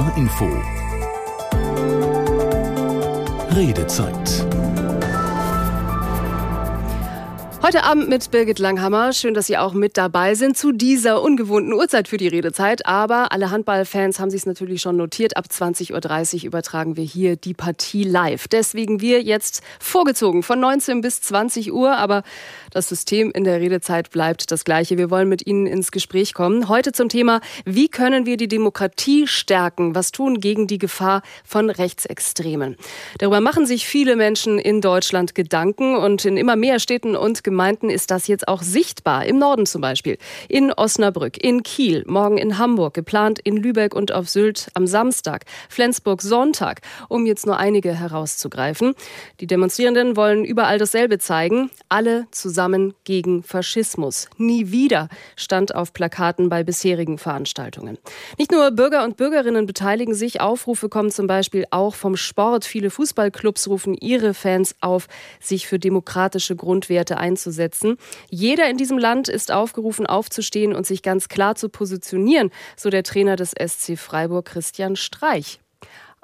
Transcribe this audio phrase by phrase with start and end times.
[0.00, 0.48] HR Info.
[3.54, 4.46] Redezeit.
[7.62, 9.12] Heute Abend mit Birgit Langhammer.
[9.12, 12.86] Schön, dass Sie auch mit dabei sind zu dieser ungewohnten Uhrzeit für die Redezeit.
[12.86, 15.36] Aber alle Handballfans haben sich es natürlich schon notiert.
[15.36, 18.48] Ab 20.30 Uhr übertragen wir hier die Partie live.
[18.48, 21.98] Deswegen wir jetzt vorgezogen von 19 bis 20 Uhr.
[21.98, 22.22] Aber
[22.70, 24.96] das System in der Redezeit bleibt das gleiche.
[24.96, 26.68] Wir wollen mit Ihnen ins Gespräch kommen.
[26.68, 29.94] Heute zum Thema, wie können wir die Demokratie stärken?
[29.94, 32.76] Was tun gegen die Gefahr von Rechtsextremen?
[33.18, 37.90] Darüber machen sich viele Menschen in Deutschland Gedanken und in immer mehr Städten und Gemeinden
[37.90, 39.26] ist das jetzt auch sichtbar.
[39.26, 40.16] Im Norden zum Beispiel.
[40.48, 45.44] In Osnabrück, in Kiel, morgen in Hamburg, geplant in Lübeck und auf Sylt am Samstag,
[45.68, 48.94] Flensburg Sonntag, um jetzt nur einige herauszugreifen.
[49.40, 51.70] Die Demonstrierenden wollen überall dasselbe zeigen.
[51.88, 52.59] Alle zusammen
[53.04, 54.28] gegen Faschismus.
[54.36, 57.98] Nie wieder stand auf Plakaten bei bisherigen Veranstaltungen.
[58.38, 60.40] Nicht nur Bürger und Bürgerinnen beteiligen sich.
[60.40, 62.64] Aufrufe kommen zum Beispiel auch vom Sport.
[62.64, 65.06] Viele Fußballclubs rufen ihre Fans auf,
[65.40, 67.96] sich für demokratische Grundwerte einzusetzen.
[68.28, 73.04] Jeder in diesem Land ist aufgerufen, aufzustehen und sich ganz klar zu positionieren, so der
[73.04, 75.60] Trainer des SC Freiburg Christian Streich.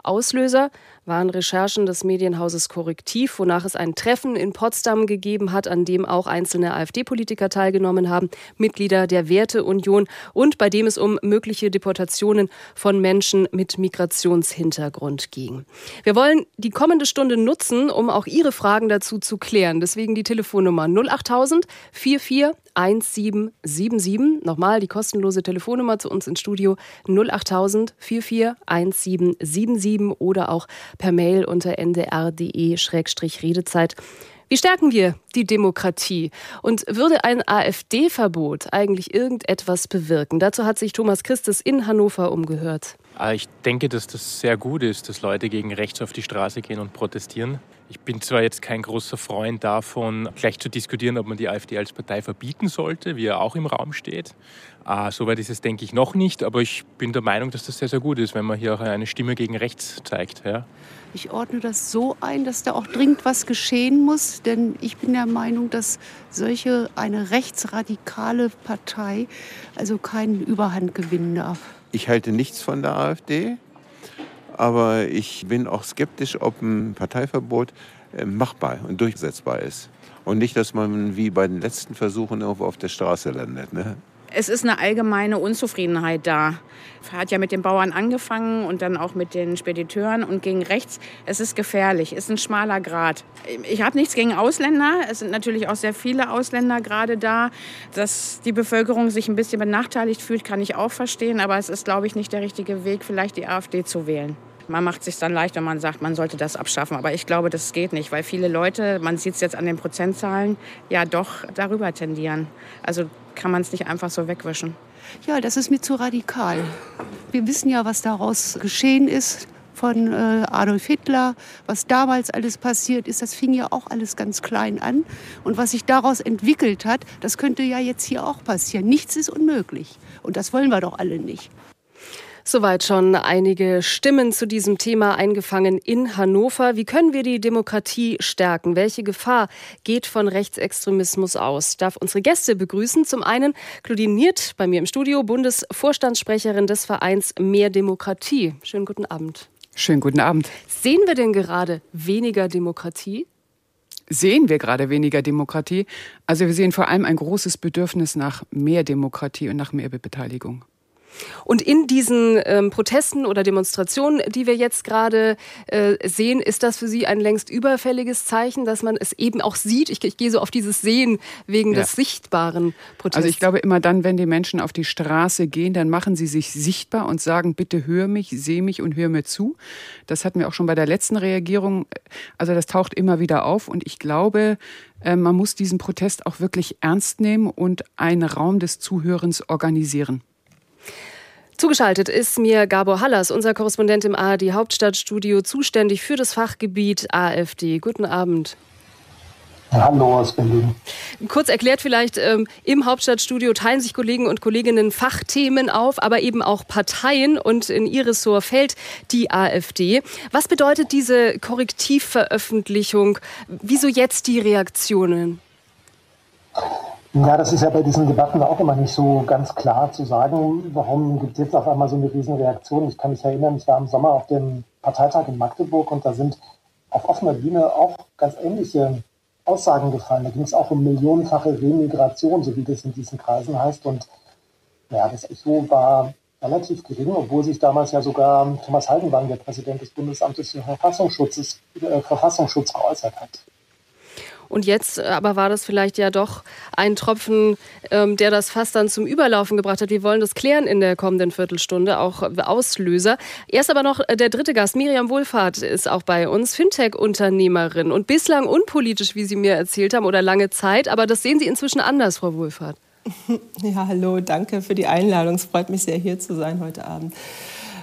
[0.02, 0.70] Auslöser
[1.06, 6.04] waren Recherchen des Medienhauses Korrektiv, wonach es ein Treffen in Potsdam gegeben hat, an dem
[6.04, 12.50] auch einzelne AfD-Politiker teilgenommen haben, Mitglieder der Werteunion und bei dem es um mögliche Deportationen
[12.74, 15.64] von Menschen mit Migrationshintergrund ging.
[16.02, 19.80] Wir wollen die kommende Stunde nutzen, um auch Ihre Fragen dazu zu klären.
[19.80, 24.44] Deswegen die Telefonnummer 08000 44 1777.
[24.44, 26.76] Nochmal die kostenlose Telefonnummer zu uns ins Studio
[27.08, 30.66] 08000 44 1777 oder auch
[30.98, 33.94] per Mail unter ndr.de-redezeit.
[34.48, 36.30] Wie stärken wir die Demokratie?
[36.62, 40.38] Und würde ein AfD-Verbot eigentlich irgendetwas bewirken?
[40.38, 42.96] Dazu hat sich Thomas Christus in Hannover umgehört.
[43.16, 46.60] Ah, ich denke, dass das sehr gut ist, dass Leute gegen rechts auf die Straße
[46.60, 47.58] gehen und protestieren.
[47.88, 51.76] Ich bin zwar jetzt kein großer Freund davon, gleich zu diskutieren, ob man die AfD
[51.76, 54.36] als Partei verbieten sollte, wie er auch im Raum steht.
[54.88, 57.76] Ah, Soweit ist es, denke ich, noch nicht, aber ich bin der Meinung, dass das
[57.78, 60.42] sehr, sehr gut ist, wenn man hier auch eine Stimme gegen rechts zeigt.
[60.44, 60.64] Ja.
[61.12, 65.12] Ich ordne das so ein, dass da auch dringend was geschehen muss, denn ich bin
[65.12, 65.98] der Meinung, dass
[66.30, 69.26] solche eine rechtsradikale Partei
[69.74, 71.58] also keinen Überhand gewinnen darf.
[71.90, 73.56] Ich halte nichts von der AfD.
[74.56, 77.74] Aber ich bin auch skeptisch, ob ein Parteiverbot
[78.16, 79.90] äh, machbar und durchsetzbar ist.
[80.24, 83.72] Und nicht, dass man wie bei den letzten Versuchen irgendwo auf der Straße landet.
[83.72, 83.96] Ne?
[84.32, 86.54] Es ist eine allgemeine Unzufriedenheit da.
[87.12, 90.98] Hat ja mit den Bauern angefangen und dann auch mit den Spediteuren und gegen rechts.
[91.24, 93.22] Es ist gefährlich, es ist ein schmaler Grat.
[93.62, 95.02] Ich habe nichts gegen Ausländer.
[95.08, 97.50] Es sind natürlich auch sehr viele Ausländer gerade da.
[97.94, 101.38] Dass die Bevölkerung sich ein bisschen benachteiligt fühlt, kann ich auch verstehen.
[101.38, 104.36] Aber es ist, glaube ich, nicht der richtige Weg, vielleicht die AfD zu wählen.
[104.68, 106.96] Man macht es sich dann leicht, wenn man sagt, man sollte das abschaffen.
[106.96, 109.76] Aber ich glaube, das geht nicht, weil viele Leute, man sieht es jetzt an den
[109.76, 110.56] Prozentzahlen,
[110.90, 112.48] ja doch darüber tendieren.
[112.82, 114.74] Also kann man es nicht einfach so wegwischen.
[115.26, 116.58] Ja, das ist mir zu radikal.
[117.30, 121.34] Wir wissen ja, was daraus geschehen ist von äh, Adolf Hitler,
[121.66, 125.04] was damals alles passiert ist, das fing ja auch alles ganz klein an.
[125.44, 128.86] Und was sich daraus entwickelt hat, das könnte ja jetzt hier auch passieren.
[128.86, 129.98] Nichts ist unmöglich.
[130.22, 131.50] Und das wollen wir doch alle nicht.
[132.48, 136.76] Soweit schon einige Stimmen zu diesem Thema eingefangen in Hannover.
[136.76, 138.76] Wie können wir die Demokratie stärken?
[138.76, 139.48] Welche Gefahr
[139.82, 141.70] geht von Rechtsextremismus aus?
[141.70, 143.04] Ich darf unsere Gäste begrüßen.
[143.04, 143.52] Zum einen
[143.82, 148.54] Claudine Niert bei mir im Studio, Bundesvorstandssprecherin des Vereins Mehr Demokratie.
[148.62, 149.48] Schönen guten Abend.
[149.74, 150.48] Schönen guten Abend.
[150.68, 153.26] Sehen wir denn gerade weniger Demokratie?
[154.08, 155.84] sehen wir gerade weniger Demokratie.
[156.26, 160.64] Also wir sehen vor allem ein großes Bedürfnis nach mehr Demokratie und nach mehr Beteiligung.
[161.44, 166.76] Und in diesen ähm, Protesten oder Demonstrationen, die wir jetzt gerade äh, sehen, ist das
[166.76, 169.90] für Sie ein längst überfälliges Zeichen, dass man es eben auch sieht?
[169.90, 171.80] Ich, ich gehe so auf dieses Sehen wegen ja.
[171.80, 173.16] des sichtbaren Protests.
[173.16, 176.26] Also ich glaube immer dann, wenn die Menschen auf die Straße gehen, dann machen sie
[176.26, 179.56] sich sichtbar und sagen, bitte hör mich, seh mich und hör mir zu.
[180.06, 181.86] Das hatten wir auch schon bei der letzten Reagierung.
[182.38, 184.58] Also das taucht immer wieder auf und ich glaube,
[185.00, 190.22] äh, man muss diesen Protest auch wirklich ernst nehmen und einen Raum des Zuhörens organisieren.
[191.56, 197.78] Zugeschaltet ist mir Gabor Hallas, unser Korrespondent im ARD Hauptstadtstudio, zuständig für das Fachgebiet AfD.
[197.78, 198.58] Guten Abend.
[199.72, 200.74] Hallo aus Berlin.
[201.28, 206.42] Kurz erklärt vielleicht, ähm, im Hauptstadtstudio teilen sich Kollegen und Kolleginnen Fachthemen auf, aber eben
[206.42, 208.74] auch Parteien und in ihr Ressort fällt
[209.10, 210.02] die AfD.
[210.32, 213.18] Was bedeutet diese Korrektivveröffentlichung?
[213.48, 215.40] Wieso jetzt die Reaktionen?
[217.24, 220.70] Ja, das ist ja bei diesen Debatten auch immer nicht so ganz klar zu sagen,
[220.74, 222.88] warum gibt es jetzt auf einmal so eine Riesenreaktion.
[222.88, 226.12] Ich kann mich erinnern, ich war im Sommer auf dem Parteitag in Magdeburg und da
[226.12, 226.38] sind
[226.90, 229.02] auf offener Bühne auch ganz ähnliche
[229.46, 230.24] Aussagen gefallen.
[230.24, 233.86] Da ging es auch um millionenfache Remigration, so wie das in diesen Kreisen heißt.
[233.86, 234.06] Und
[234.90, 239.80] ja, das Echo war relativ gering, obwohl sich damals ja sogar Thomas Haldenwang, der Präsident
[239.80, 243.30] des Bundesamtes für Verfassungsschutz, äh, Verfassungsschutz geäußert hat.
[244.48, 246.42] Und jetzt äh, aber war das vielleicht ja doch
[246.76, 247.56] ein Tropfen,
[247.90, 249.90] ähm, der das Fass dann zum Überlaufen gebracht hat.
[249.90, 253.18] Wir wollen das klären in der kommenden Viertelstunde, auch Auslöser.
[253.48, 258.06] Erst aber noch äh, der dritte Gast, Miriam Wohlfahrt, ist auch bei uns, Fintech-Unternehmerin und
[258.06, 260.88] bislang unpolitisch, wie Sie mir erzählt haben, oder lange Zeit.
[260.88, 262.76] Aber das sehen Sie inzwischen anders, Frau Wohlfahrt.
[263.62, 265.36] Ja, hallo, danke für die Einladung.
[265.36, 267.14] Es freut mich sehr, hier zu sein heute Abend.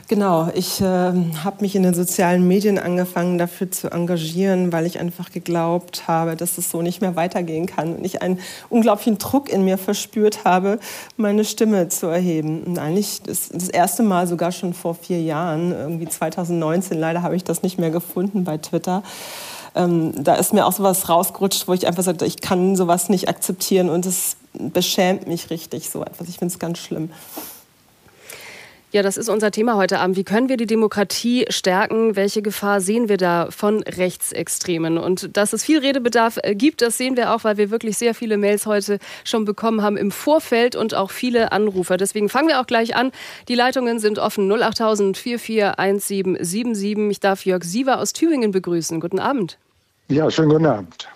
[0.09, 4.99] Genau, ich äh, habe mich in den sozialen Medien angefangen dafür zu engagieren, weil ich
[4.99, 8.39] einfach geglaubt habe, dass es so nicht mehr weitergehen kann und ich einen
[8.69, 10.79] unglaublichen Druck in mir verspürt habe,
[11.15, 12.63] meine Stimme zu erheben.
[12.63, 17.37] Und eigentlich das, das erste Mal sogar schon vor vier Jahren, irgendwie 2019, leider habe
[17.37, 19.03] ich das nicht mehr gefunden bei Twitter.
[19.73, 23.29] Ähm, da ist mir auch sowas rausgerutscht, wo ich einfach sagte, ich kann sowas nicht
[23.29, 26.27] akzeptieren und es beschämt mich richtig so etwas.
[26.27, 27.09] Ich finde es ganz schlimm.
[28.93, 30.17] Ja, das ist unser Thema heute Abend.
[30.17, 32.15] Wie können wir die Demokratie stärken?
[32.15, 34.99] Welche Gefahr sehen wir da von Rechtsextremen?
[34.99, 38.13] Und dass es viel Redebedarf äh, gibt, das sehen wir auch, weil wir wirklich sehr
[38.13, 41.97] viele Mails heute schon bekommen haben im Vorfeld und auch viele Anrufer.
[41.97, 43.11] Deswegen fangen wir auch gleich an.
[43.47, 47.09] Die Leitungen sind offen 08000 441777.
[47.09, 48.99] Ich darf Jörg Siever aus Thüringen begrüßen.
[48.99, 49.57] Guten Abend.
[50.07, 51.09] Ja, schönen guten Abend.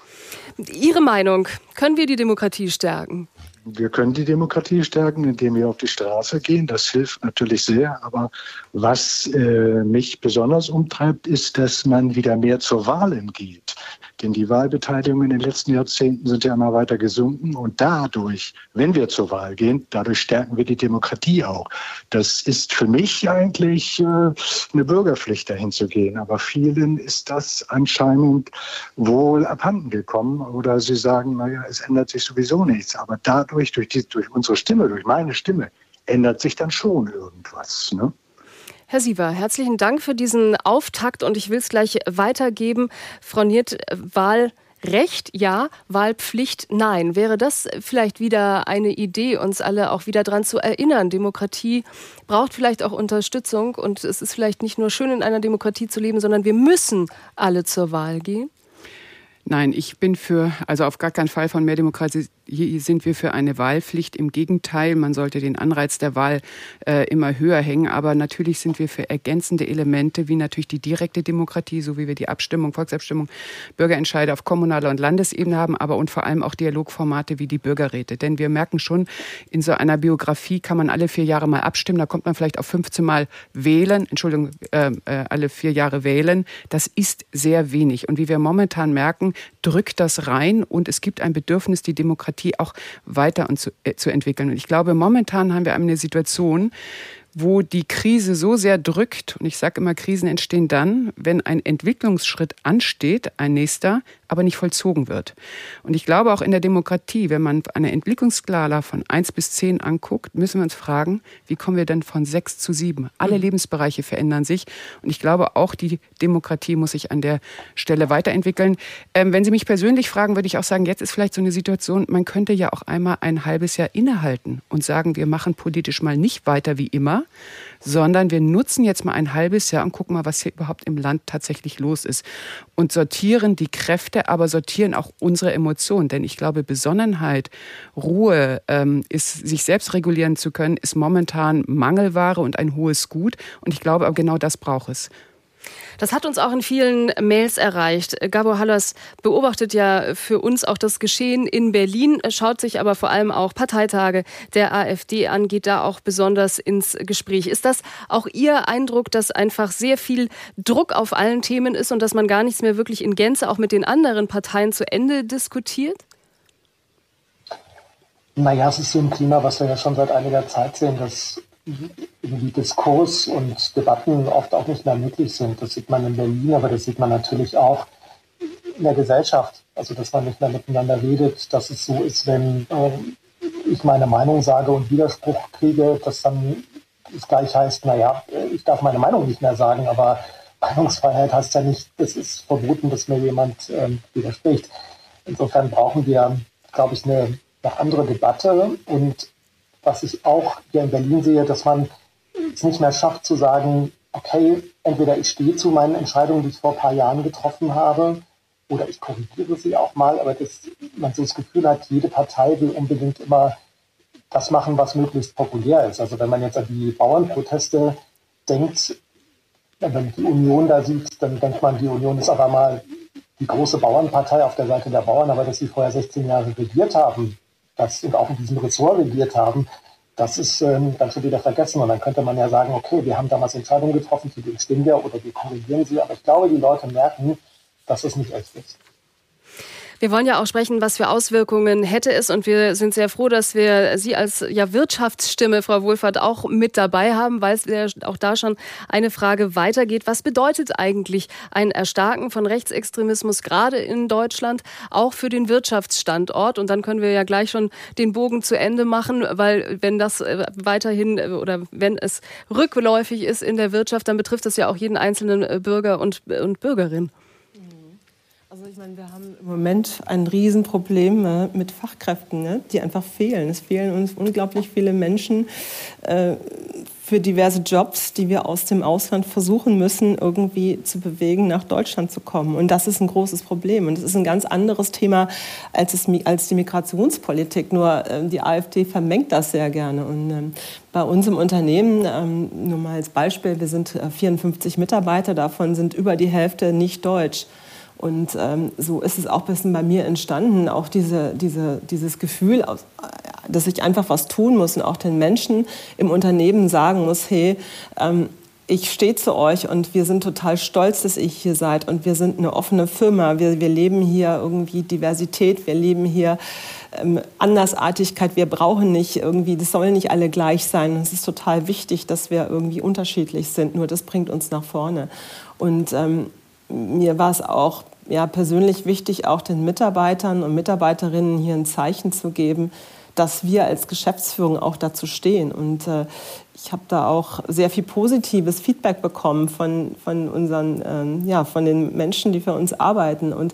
[0.74, 3.28] Ihre Meinung, können wir die Demokratie stärken?
[3.70, 6.68] Wir können die Demokratie stärken, indem wir auf die Straße gehen.
[6.68, 8.02] Das hilft natürlich sehr.
[8.02, 8.32] Aber
[8.72, 13.76] was äh, mich besonders umtreibt, ist, dass man wieder mehr zur Wahlen geht.
[14.22, 17.56] Denn die Wahlbeteiligung in den letzten Jahrzehnten sind ja immer weiter gesunken.
[17.56, 21.70] Und dadurch, wenn wir zur Wahl gehen, dadurch stärken wir die Demokratie auch.
[22.10, 26.18] Das ist für mich eigentlich äh, eine Bürgerpflicht, dahin zu gehen.
[26.18, 28.50] Aber vielen ist das anscheinend
[28.96, 30.42] wohl abhanden gekommen.
[30.42, 32.96] Oder sie sagen, naja, es ändert sich sowieso nichts.
[32.96, 35.70] Aber dadurch, durch, die, durch unsere Stimme, durch meine Stimme,
[36.08, 37.92] ändert sich dann schon irgendwas.
[37.94, 38.12] Ne?
[38.90, 42.88] Herr Siever, herzlichen Dank für diesen Auftakt und ich will es gleich weitergeben.
[43.20, 47.14] Frau Niert, Wahlrecht ja, Wahlpflicht nein.
[47.18, 51.10] Wäre das vielleicht wieder eine Idee, uns alle auch wieder daran zu erinnern?
[51.10, 51.84] Demokratie
[52.28, 56.00] braucht vielleicht auch Unterstützung und es ist vielleicht nicht nur schön, in einer Demokratie zu
[56.00, 58.50] leben, sondern wir müssen alle zur Wahl gehen.
[59.44, 63.14] Nein, ich bin für, also auf gar keinen Fall von mehr Demokratie hier sind wir
[63.14, 64.16] für eine Wahlpflicht.
[64.16, 66.42] Im Gegenteil, man sollte den Anreiz der Wahl
[66.86, 67.88] äh, immer höher hängen.
[67.88, 72.16] Aber natürlich sind wir für ergänzende Elemente, wie natürlich die direkte Demokratie, so wie wir
[72.16, 73.28] die Abstimmung, Volksabstimmung,
[73.76, 78.18] Bürgerentscheide auf kommunaler und Landesebene haben, aber und vor allem auch Dialogformate wie die Bürgerräte.
[78.18, 79.08] Denn wir merken schon,
[79.50, 82.00] in so einer Biografie kann man alle vier Jahre mal abstimmen.
[82.00, 86.46] Da kommt man vielleicht auf 15 Mal wählen, Entschuldigung, äh, äh, alle vier Jahre wählen.
[86.70, 88.08] Das ist sehr wenig.
[88.08, 92.37] Und wie wir momentan merken, drückt das rein und es gibt ein Bedürfnis, die Demokratie
[92.38, 92.74] Demokratie auch
[93.06, 94.50] weiter und zu, äh, zu entwickeln.
[94.50, 96.72] Und ich glaube, momentan haben wir eine Situation,
[97.34, 101.64] wo die Krise so sehr drückt, und ich sage immer, Krisen entstehen dann, wenn ein
[101.64, 105.36] Entwicklungsschritt ansteht, ein nächster, aber nicht vollzogen wird.
[105.84, 109.82] Und ich glaube auch in der Demokratie, wenn man eine Entwicklungsskala von 1 bis 10
[109.82, 113.10] anguckt, müssen wir uns fragen, wie kommen wir denn von 6 zu 7?
[113.18, 113.42] Alle mhm.
[113.42, 114.66] Lebensbereiche verändern sich
[115.02, 117.40] und ich glaube auch die Demokratie muss sich an der
[117.76, 118.78] Stelle weiterentwickeln.
[119.14, 121.52] Ähm, wenn Sie mich persönlich fragen, würde ich auch sagen, jetzt ist vielleicht so eine
[121.52, 126.02] Situation, man könnte ja auch einmal ein halbes Jahr innehalten und sagen, wir machen politisch
[126.02, 127.24] mal nicht weiter wie immer,
[127.80, 130.98] sondern wir nutzen jetzt mal ein halbes Jahr und gucken mal, was hier überhaupt im
[130.98, 132.26] Land tatsächlich los ist.
[132.76, 136.08] Und sortieren die Kräfte, aber sortieren auch unsere Emotionen.
[136.10, 137.50] Denn ich glaube, Besonnenheit,
[137.96, 143.36] Ruhe, ähm, ist, sich selbst regulieren zu können, ist momentan Mangelware und ein hohes Gut.
[143.62, 145.10] Und ich glaube, genau das braucht es.
[145.98, 148.16] Das hat uns auch in vielen Mails erreicht.
[148.32, 148.94] Gabor Hallers
[149.24, 153.54] beobachtet ja für uns auch das Geschehen in Berlin, schaut sich aber vor allem auch
[153.54, 157.48] Parteitage der AfD an, geht da auch besonders ins Gespräch.
[157.48, 162.02] Ist das auch Ihr Eindruck, dass einfach sehr viel Druck auf allen Themen ist und
[162.02, 165.24] dass man gar nichts mehr wirklich in Gänze auch mit den anderen Parteien zu Ende
[165.24, 165.98] diskutiert?
[168.36, 171.42] Naja, es ist so ein Klima, was wir ja schon seit einiger Zeit sehen, dass
[172.22, 175.62] irgendwie Diskurs und Debatten oft auch nicht mehr möglich sind.
[175.62, 177.86] Das sieht man in Berlin, aber das sieht man natürlich auch
[178.78, 179.64] in der Gesellschaft.
[179.76, 182.92] Also, dass man nicht mehr miteinander redet, dass es so ist, wenn äh,
[183.70, 186.64] ich meine Meinung sage und Widerspruch kriege, dass dann
[187.16, 190.20] es gleich heißt, naja, ich darf meine Meinung nicht mehr sagen, aber
[190.60, 194.70] Meinungsfreiheit heißt ja nicht, es ist verboten, dass mir jemand äh, widerspricht.
[195.26, 196.38] Insofern brauchen wir,
[196.72, 198.78] glaube ich, eine eine andere Debatte.
[198.86, 199.28] Und
[199.84, 201.90] was ich auch hier in Berlin sehe, dass man
[202.54, 206.60] es nicht mehr schafft zu sagen, okay, entweder ich stehe zu meinen Entscheidungen, die ich
[206.60, 208.22] vor ein paar Jahren getroffen habe,
[208.70, 210.62] oder ich korrigiere sie auch mal, aber dass
[210.98, 213.56] man so das Gefühl hat, jede Partei will unbedingt immer
[214.30, 216.02] das machen, was möglichst populär ist.
[216.02, 217.96] Also wenn man jetzt an die Bauernproteste
[218.50, 218.98] denkt,
[219.80, 222.84] wenn man die Union da sieht, dann denkt man, die Union ist auf einmal
[223.40, 226.96] die große Bauernpartei auf der Seite der Bauern, aber dass sie vorher 16 Jahre regiert
[226.96, 227.38] haben
[227.78, 229.68] das, und auch in diesem Ressort regiert haben,
[230.16, 231.82] das ist ähm, dann schon wieder vergessen.
[231.82, 234.84] Und dann könnte man ja sagen, okay, wir haben damals Entscheidungen getroffen, zu denen stimmen
[234.84, 236.02] wir oder wir korrigieren sie.
[236.02, 237.38] Aber ich glaube, die Leute merken,
[237.86, 238.78] dass es nicht echt ist.
[240.00, 242.30] Wir wollen ja auch sprechen, was für Auswirkungen hätte es.
[242.30, 246.78] Und wir sind sehr froh, dass wir Sie als ja, Wirtschaftsstimme, Frau Wohlfahrt, auch mit
[246.78, 248.58] dabei haben, weil es ja auch da schon
[248.90, 250.06] eine Frage weitergeht.
[250.06, 254.62] Was bedeutet eigentlich ein Erstarken von Rechtsextremismus gerade in Deutschland,
[254.92, 256.60] auch für den Wirtschaftsstandort?
[256.60, 260.22] Und dann können wir ja gleich schon den Bogen zu Ende machen, weil wenn das
[260.22, 262.22] äh, weiterhin äh, oder wenn es
[262.54, 266.22] rückläufig ist in der Wirtschaft, dann betrifft das ja auch jeden einzelnen äh, Bürger und,
[266.28, 267.10] und Bürgerin.
[268.58, 273.04] Also ich meine, wir haben im Moment ein Riesenproblem äh, mit Fachkräften, ne, die einfach
[273.04, 273.50] fehlen.
[273.50, 275.48] Es fehlen uns unglaublich viele Menschen
[276.02, 276.38] äh,
[277.04, 282.10] für diverse Jobs, die wir aus dem Ausland versuchen müssen, irgendwie zu bewegen, nach Deutschland
[282.10, 282.56] zu kommen.
[282.56, 283.86] Und das ist ein großes Problem.
[283.86, 285.28] Und es ist ein ganz anderes Thema
[285.72, 287.72] als, es, als die Migrationspolitik.
[287.72, 290.04] Nur äh, die AfD vermengt das sehr gerne.
[290.04, 290.54] Und ähm,
[290.92, 295.94] bei uns im Unternehmen, ähm, nur mal als Beispiel, wir sind 54 Mitarbeiter, davon sind
[295.94, 297.46] über die Hälfte nicht deutsch.
[297.98, 302.20] Und ähm, so ist es auch ein bisschen bei mir entstanden, auch diese, diese, dieses
[302.20, 302.64] Gefühl,
[303.48, 305.66] dass ich einfach was tun muss und auch den Menschen
[305.98, 307.58] im Unternehmen sagen muss, hey,
[308.00, 308.30] ähm,
[308.70, 312.16] ich stehe zu euch und wir sind total stolz, dass ihr hier seid und wir
[312.16, 313.40] sind eine offene Firma.
[313.40, 316.38] Wir, wir leben hier irgendwie Diversität, wir leben hier
[317.02, 318.36] ähm, Andersartigkeit.
[318.36, 320.98] Wir brauchen nicht irgendwie, das sollen nicht alle gleich sein.
[320.98, 323.74] Es ist total wichtig, dass wir irgendwie unterschiedlich sind.
[323.74, 325.08] Nur das bringt uns nach vorne.
[325.58, 326.28] Und ähm,
[326.70, 332.12] mir war es auch ja, persönlich wichtig, auch den Mitarbeitern und Mitarbeiterinnen hier ein Zeichen
[332.12, 332.72] zu geben,
[333.16, 335.52] dass wir als Geschäftsführung auch dazu stehen.
[335.52, 336.06] Und äh,
[336.54, 341.66] ich habe da auch sehr viel positives Feedback bekommen von, von unseren, ähm, ja, von
[341.66, 343.34] den Menschen, die für uns arbeiten.
[343.34, 343.54] Und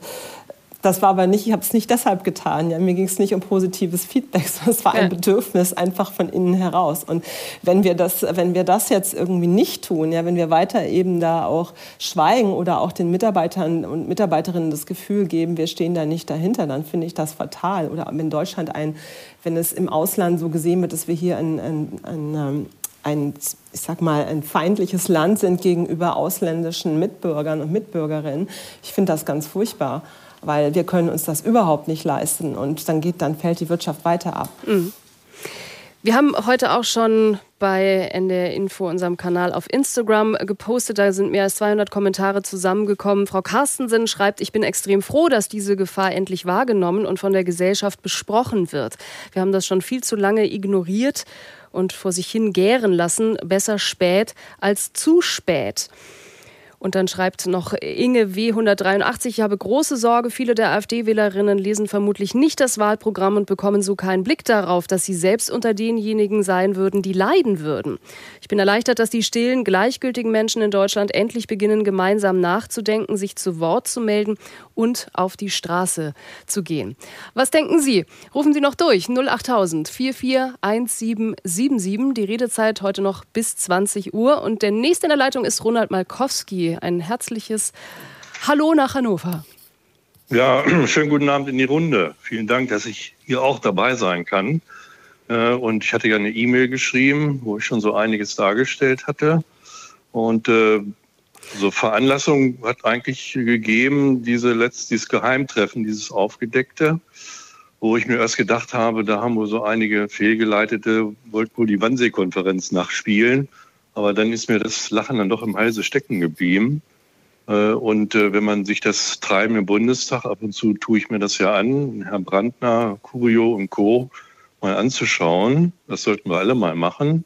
[0.83, 2.69] das war aber nicht, ich habe es nicht deshalb getan.
[2.69, 5.07] Ja, mir ging es nicht um positives Feedback, sondern es war ein ja.
[5.07, 7.05] Bedürfnis einfach von innen heraus.
[7.05, 7.23] Und
[7.61, 11.21] wenn wir das, wenn wir das jetzt irgendwie nicht tun, ja, wenn wir weiter eben
[11.21, 16.05] da auch schweigen oder auch den Mitarbeitern und Mitarbeiterinnen das Gefühl geben, wir stehen da
[16.05, 17.87] nicht dahinter, dann finde ich das fatal.
[17.87, 18.97] Oder wenn Deutschland ein,
[19.41, 22.65] wenn es im Ausland so gesehen wird, dass wir hier ein, ein, ein ähm,
[23.05, 23.33] ein,
[23.73, 28.47] ich sag mal, ein feindliches Land sind gegenüber ausländischen Mitbürgern und Mitbürgerinnen.
[28.81, 30.03] Ich finde das ganz furchtbar
[30.45, 34.05] weil wir können uns das überhaupt nicht leisten und dann geht, dann fällt die Wirtschaft
[34.05, 34.49] weiter ab.
[34.65, 34.93] Mhm.
[36.05, 40.97] Wir haben heute auch schon bei NDR Info, unserem Kanal auf Instagram, gepostet.
[40.97, 43.25] Da sind mehr als 200 Kommentare zusammengekommen.
[43.25, 47.45] Frau Carstensen schreibt, ich bin extrem froh, dass diese Gefahr endlich wahrgenommen und von der
[47.45, 48.95] Gesellschaft besprochen wird.
[49.31, 51.23] Wir haben das schon viel zu lange ignoriert
[51.71, 53.37] und vor sich hin gären lassen.
[53.41, 55.87] Besser spät als zu spät.
[56.83, 62.35] Und dann schreibt noch Inge W183, ich habe große Sorge, viele der AfD-Wählerinnen lesen vermutlich
[62.35, 66.75] nicht das Wahlprogramm und bekommen so keinen Blick darauf, dass sie selbst unter denjenigen sein
[66.75, 67.99] würden, die leiden würden.
[68.41, 73.37] Ich bin erleichtert, dass die stillen, gleichgültigen Menschen in Deutschland endlich beginnen, gemeinsam nachzudenken, sich
[73.37, 74.35] zu Wort zu melden
[74.75, 76.13] und auf die Straße
[76.47, 76.97] zu gehen.
[77.33, 78.05] Was denken Sie?
[78.35, 82.13] Rufen Sie noch durch 08000 441777.
[82.13, 84.41] Die Redezeit heute noch bis 20 Uhr.
[84.41, 86.72] Und der nächste in der Leitung ist Ronald Malkowski.
[86.81, 87.73] Ein herzliches
[88.47, 89.45] Hallo nach Hannover.
[90.29, 92.15] Ja, schönen guten Abend in die Runde.
[92.21, 94.61] Vielen Dank, dass ich hier auch dabei sein kann.
[95.27, 99.43] Äh, und ich hatte ja eine E-Mail geschrieben, wo ich schon so einiges dargestellt hatte.
[100.11, 100.81] Und äh,
[101.59, 106.99] so Veranlassung hat eigentlich gegeben, diese letzt, dieses Geheimtreffen, dieses Aufgedeckte,
[107.79, 111.81] wo ich mir erst gedacht habe, da haben wohl so einige Fehlgeleitete, wollten wohl die
[111.81, 113.49] Wannsee-Konferenz nachspielen.
[113.93, 116.81] Aber dann ist mir das Lachen dann doch im Halse stecken geblieben.
[117.47, 121.09] Äh, und äh, wenn man sich das Treiben im Bundestag, ab und zu tue ich
[121.09, 124.09] mir das ja an, Herr Brandner, Curio und Co.
[124.61, 127.25] mal anzuschauen, das sollten wir alle mal machen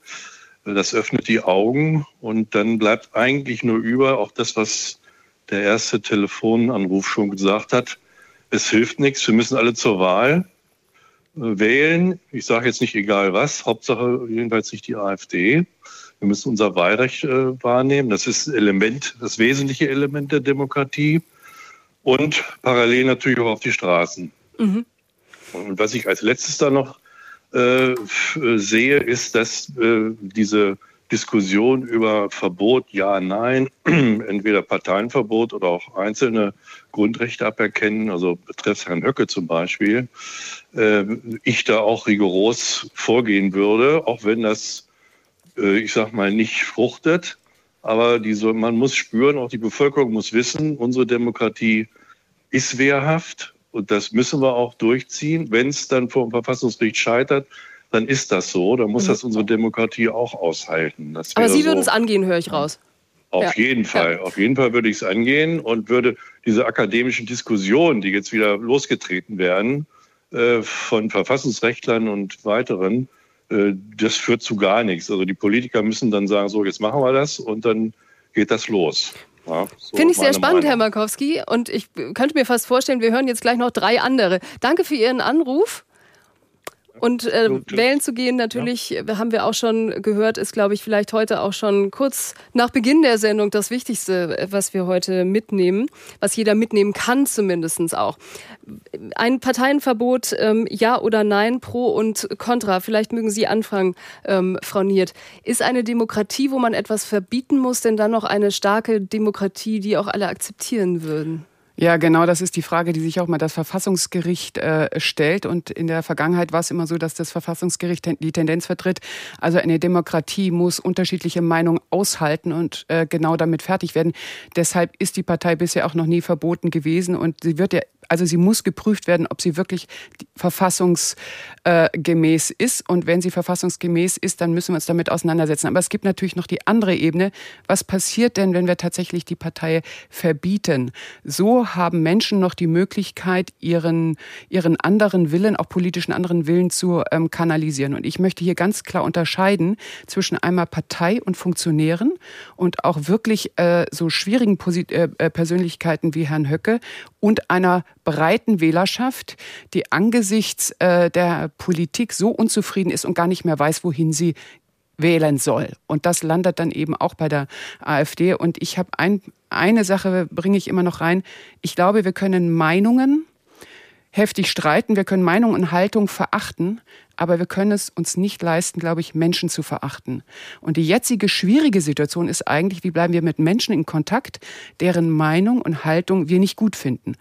[0.74, 5.00] das öffnet die Augen und dann bleibt eigentlich nur über, auch das, was
[5.50, 7.97] der erste Telefonanruf schon gesagt hat,
[8.50, 10.47] es hilft nichts, wir müssen alle zur Wahl
[11.36, 12.19] äh, wählen.
[12.31, 15.65] Ich sage jetzt nicht egal was, Hauptsache jedenfalls nicht die AfD.
[16.19, 18.09] Wir müssen unser Wahlrecht äh, wahrnehmen.
[18.09, 21.21] Das ist Element, das wesentliche Element der Demokratie.
[22.03, 24.31] Und parallel natürlich auch auf die Straßen.
[24.57, 24.86] Mhm.
[25.53, 27.00] Und was ich als letztes da noch
[27.53, 27.95] äh,
[28.57, 30.77] sehe, ist, dass äh, diese
[31.12, 36.53] Diskussion über Verbot, ja, nein, entweder Parteienverbot oder auch einzelne
[36.91, 40.09] Grundrechte aberkennen, also betreffs Herrn Höcke zum Beispiel,
[40.75, 41.05] äh,
[41.43, 44.87] ich da auch rigoros vorgehen würde, auch wenn das, äh,
[45.57, 47.37] ich sag mal, nicht fruchtet.
[47.81, 51.87] Aber die so, man muss spüren, auch die Bevölkerung muss wissen, unsere Demokratie
[52.49, 55.51] ist wehrhaft und das müssen wir auch durchziehen.
[55.51, 57.47] Wenn es dann vor dem Verfassungsgericht scheitert,
[57.91, 58.75] dann ist das so.
[58.75, 59.07] Dann muss mhm.
[59.09, 61.15] das unsere Demokratie auch aushalten.
[61.35, 62.79] Aber Sie würden es angehen, höre ich raus.
[63.29, 63.51] Auf ja.
[63.55, 64.21] jeden Fall, ja.
[64.21, 68.57] auf jeden Fall würde ich es angehen und würde diese akademischen Diskussionen, die jetzt wieder
[68.57, 69.85] losgetreten werden,
[70.31, 73.16] äh, von Verfassungsrechtlern und weiteren, äh,
[73.50, 75.10] das führt zu gar nichts.
[75.10, 77.94] Also die Politiker müssen dann sagen, so jetzt machen wir das und dann
[78.34, 79.13] geht das los.
[79.48, 80.70] Ja, so Finde ich sehr spannend, Meinung.
[80.70, 81.42] Herr Markowski.
[81.48, 84.39] Und ich könnte mir fast vorstellen, wir hören jetzt gleich noch drei andere.
[84.60, 85.86] Danke für Ihren Anruf.
[87.00, 89.18] Und äh, wählen zu gehen, natürlich, ja.
[89.18, 93.01] haben wir auch schon gehört, ist, glaube ich, vielleicht heute auch schon kurz nach Beginn
[93.01, 95.88] der Sendung das Wichtigste, was wir heute mitnehmen,
[96.20, 98.18] was jeder mitnehmen kann zumindest auch.
[99.16, 104.84] Ein Parteienverbot, ähm, ja oder nein, pro und contra, vielleicht mögen Sie anfangen, ähm, Frau
[104.84, 105.13] Niert.
[105.44, 109.98] Ist eine Demokratie, wo man etwas verbieten muss, denn dann noch eine starke Demokratie, die
[109.98, 111.46] auch alle akzeptieren würden?
[111.79, 115.46] Ja, genau, das ist die Frage, die sich auch mal das Verfassungsgericht äh, stellt.
[115.46, 119.00] Und in der Vergangenheit war es immer so, dass das Verfassungsgericht die Tendenz vertritt,
[119.39, 124.13] also eine Demokratie muss unterschiedliche Meinungen aushalten und äh, genau damit fertig werden.
[124.55, 128.25] Deshalb ist die Partei bisher auch noch nie verboten gewesen und sie wird ja also
[128.25, 129.87] sie muss geprüft werden, ob sie wirklich
[130.35, 132.87] verfassungsgemäß ist.
[132.89, 135.67] Und wenn sie verfassungsgemäß ist, dann müssen wir uns damit auseinandersetzen.
[135.67, 137.31] Aber es gibt natürlich noch die andere Ebene.
[137.67, 140.91] Was passiert denn, wenn wir tatsächlich die Partei verbieten?
[141.23, 144.17] So haben Menschen noch die Möglichkeit, ihren,
[144.49, 147.93] ihren anderen Willen, auch politischen anderen Willen zu ähm, kanalisieren.
[147.93, 152.13] Und ich möchte hier ganz klar unterscheiden zwischen einmal Partei und Funktionären
[152.55, 156.79] und auch wirklich äh, so schwierigen Posit äh, äh Persönlichkeiten wie Herrn Höcke
[157.20, 159.35] und einer breiten Wählerschaft,
[159.74, 164.33] die angesichts äh, der Politik so unzufrieden ist und gar nicht mehr weiß, wohin sie
[164.98, 165.74] wählen soll.
[165.87, 167.48] Und das landet dann eben auch bei der
[167.81, 168.33] AfD.
[168.33, 171.22] Und ich habe ein, eine Sache, bringe ich immer noch rein.
[171.61, 173.25] Ich glaube, wir können Meinungen
[174.11, 176.79] heftig streiten, wir können Meinung und Haltung verachten,
[177.17, 180.24] aber wir können es uns nicht leisten, glaube ich, Menschen zu verachten.
[180.61, 184.39] Und die jetzige schwierige Situation ist eigentlich, wie bleiben wir mit Menschen in Kontakt,
[184.79, 187.15] deren Meinung und Haltung wir nicht gut finden.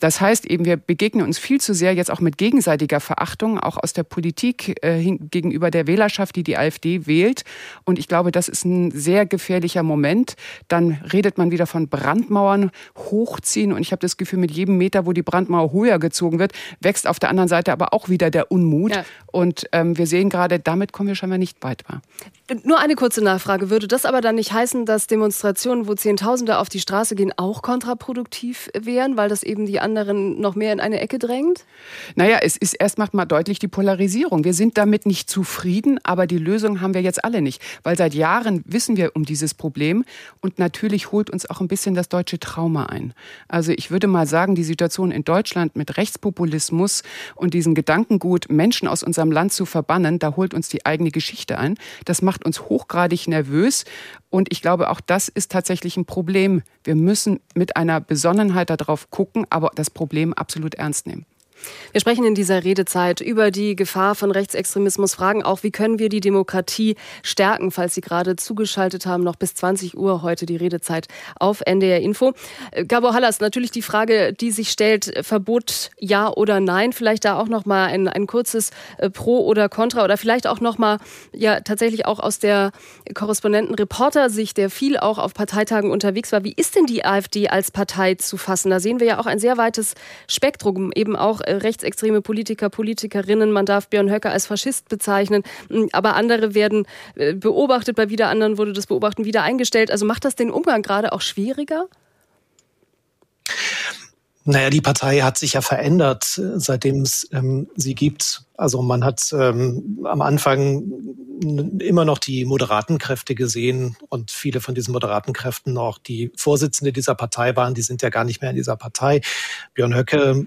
[0.00, 3.76] Das heißt eben, wir begegnen uns viel zu sehr jetzt auch mit gegenseitiger Verachtung, auch
[3.76, 7.44] aus der Politik äh, gegenüber der Wählerschaft, die die AfD wählt.
[7.84, 10.36] Und ich glaube, das ist ein sehr gefährlicher Moment.
[10.68, 13.72] Dann redet man wieder von Brandmauern hochziehen.
[13.72, 17.06] Und ich habe das Gefühl, mit jedem Meter, wo die Brandmauer höher gezogen wird, wächst
[17.06, 18.94] auf der anderen Seite aber auch wieder der Unmut.
[18.94, 19.04] Ja.
[19.26, 22.00] Und ähm, wir sehen gerade, damit kommen wir scheinbar nicht weiter.
[22.62, 23.70] Nur eine kurze Nachfrage.
[23.70, 27.60] Würde das aber dann nicht heißen, dass Demonstrationen, wo Zehntausende auf die Straße gehen, auch
[27.60, 31.64] kontraproduktiv wären, weil das eben die anderen noch mehr in eine Ecke drängt?
[32.14, 34.44] Naja, es ist erstmal mal deutlich die Polarisierung.
[34.44, 37.60] Wir sind damit nicht zufrieden, aber die Lösung haben wir jetzt alle nicht.
[37.82, 40.04] Weil seit Jahren wissen wir um dieses Problem
[40.40, 43.12] und natürlich holt uns auch ein bisschen das deutsche Trauma ein.
[43.48, 47.02] Also ich würde mal sagen, die Situation in Deutschland mit Rechtspopulismus
[47.34, 51.58] und diesem Gedankengut, Menschen aus unserem Land zu verbannen, da holt uns die eigene Geschichte
[51.58, 51.76] ein.
[52.04, 53.84] Das macht uns hochgradig nervös
[54.30, 56.62] und ich glaube, auch das ist tatsächlich ein Problem.
[56.84, 61.24] Wir müssen mit einer Besonnenheit darauf gucken, aber das Problem absolut ernst nehmen.
[61.92, 66.08] Wir sprechen in dieser Redezeit über die Gefahr von Rechtsextremismus, fragen auch, wie können wir
[66.08, 71.08] die Demokratie stärken, falls Sie gerade zugeschaltet haben, noch bis 20 Uhr heute die Redezeit
[71.38, 72.32] auf NDR Info.
[72.72, 77.38] Äh, Gabor Hallas, natürlich die Frage, die sich stellt, Verbot ja oder nein, vielleicht da
[77.38, 80.98] auch noch mal ein, ein kurzes äh, Pro oder Contra oder vielleicht auch noch mal
[81.32, 82.72] ja tatsächlich auch aus der
[83.14, 86.44] Korrespondenten-Reporter-Sicht, der viel auch auf Parteitagen unterwegs war.
[86.44, 88.70] Wie ist denn die AfD als Partei zu fassen?
[88.70, 89.94] Da sehen wir ja auch ein sehr weites
[90.28, 93.52] Spektrum, eben auch rechtsextreme Politiker, Politikerinnen.
[93.52, 98.28] Man darf Björn Höcke als Faschist bezeichnen, hm, aber andere werden äh, beobachtet, bei wieder
[98.28, 99.90] anderen wurde das Beobachten wieder eingestellt.
[99.90, 101.86] Also macht das den Umgang gerade auch schwieriger?
[104.48, 108.44] Naja, die Partei hat sich ja verändert, äh, seitdem es ähm, sie gibt.
[108.56, 110.84] Also man hat ähm, am Anfang
[111.80, 116.92] immer noch die moderaten Kräfte gesehen und viele von diesen moderaten Kräften auch die Vorsitzende
[116.92, 119.20] dieser Partei waren, die sind ja gar nicht mehr in dieser Partei.
[119.74, 120.46] Björn Höcke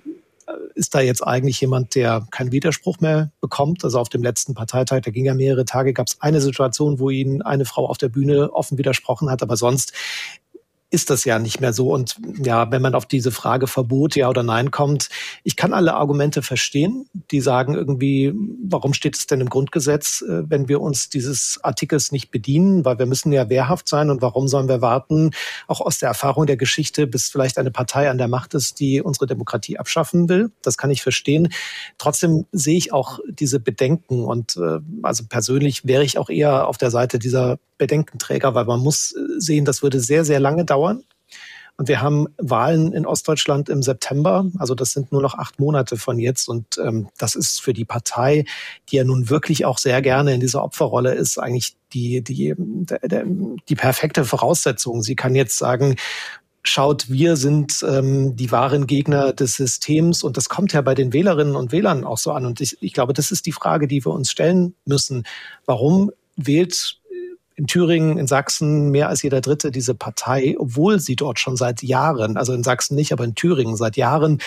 [0.75, 3.83] ist da jetzt eigentlich jemand, der keinen Widerspruch mehr bekommt?
[3.83, 7.09] Also auf dem letzten Parteitag, da ging ja mehrere Tage, gab es eine Situation, wo
[7.09, 9.93] ihn eine Frau auf der Bühne offen widersprochen hat, aber sonst
[10.91, 11.93] ist das ja nicht mehr so.
[11.93, 15.09] Und ja, wenn man auf diese Frage Verbot, ja oder nein kommt,
[15.43, 20.49] ich kann alle Argumente verstehen, die sagen irgendwie, warum steht es denn im Grundgesetz, äh,
[20.49, 24.47] wenn wir uns dieses Artikels nicht bedienen, weil wir müssen ja wehrhaft sein und warum
[24.47, 25.31] sollen wir warten,
[25.67, 29.01] auch aus der Erfahrung der Geschichte, bis vielleicht eine Partei an der Macht ist, die
[29.01, 30.51] unsere Demokratie abschaffen will.
[30.63, 31.49] Das kann ich verstehen.
[31.99, 36.77] Trotzdem sehe ich auch diese Bedenken und äh, also persönlich wäre ich auch eher auf
[36.77, 41.03] der Seite dieser Bedenkenträger, weil man muss äh, sehen, das würde sehr, sehr lange dauern.
[41.79, 44.45] Und wir haben Wahlen in Ostdeutschland im September.
[44.57, 46.49] Also das sind nur noch acht Monate von jetzt.
[46.49, 48.43] Und ähm, das ist für die Partei,
[48.89, 53.33] die ja nun wirklich auch sehr gerne in dieser Opferrolle ist, eigentlich die, die, die,
[53.69, 55.03] die perfekte Voraussetzung.
[55.03, 55.95] Sie kann jetzt sagen,
[56.63, 60.21] schaut, wir sind ähm, die wahren Gegner des Systems.
[60.21, 62.45] Und das kommt ja bei den Wählerinnen und Wählern auch so an.
[62.45, 65.23] Und ich, ich glaube, das ist die Frage, die wir uns stellen müssen.
[65.65, 66.98] Warum wählt
[67.59, 71.83] in Thüringen, in Sachsen mehr als jeder Dritte diese Partei, obwohl sie dort schon seit
[71.83, 74.39] Jahren, also in Sachsen nicht, aber in Thüringen seit Jahren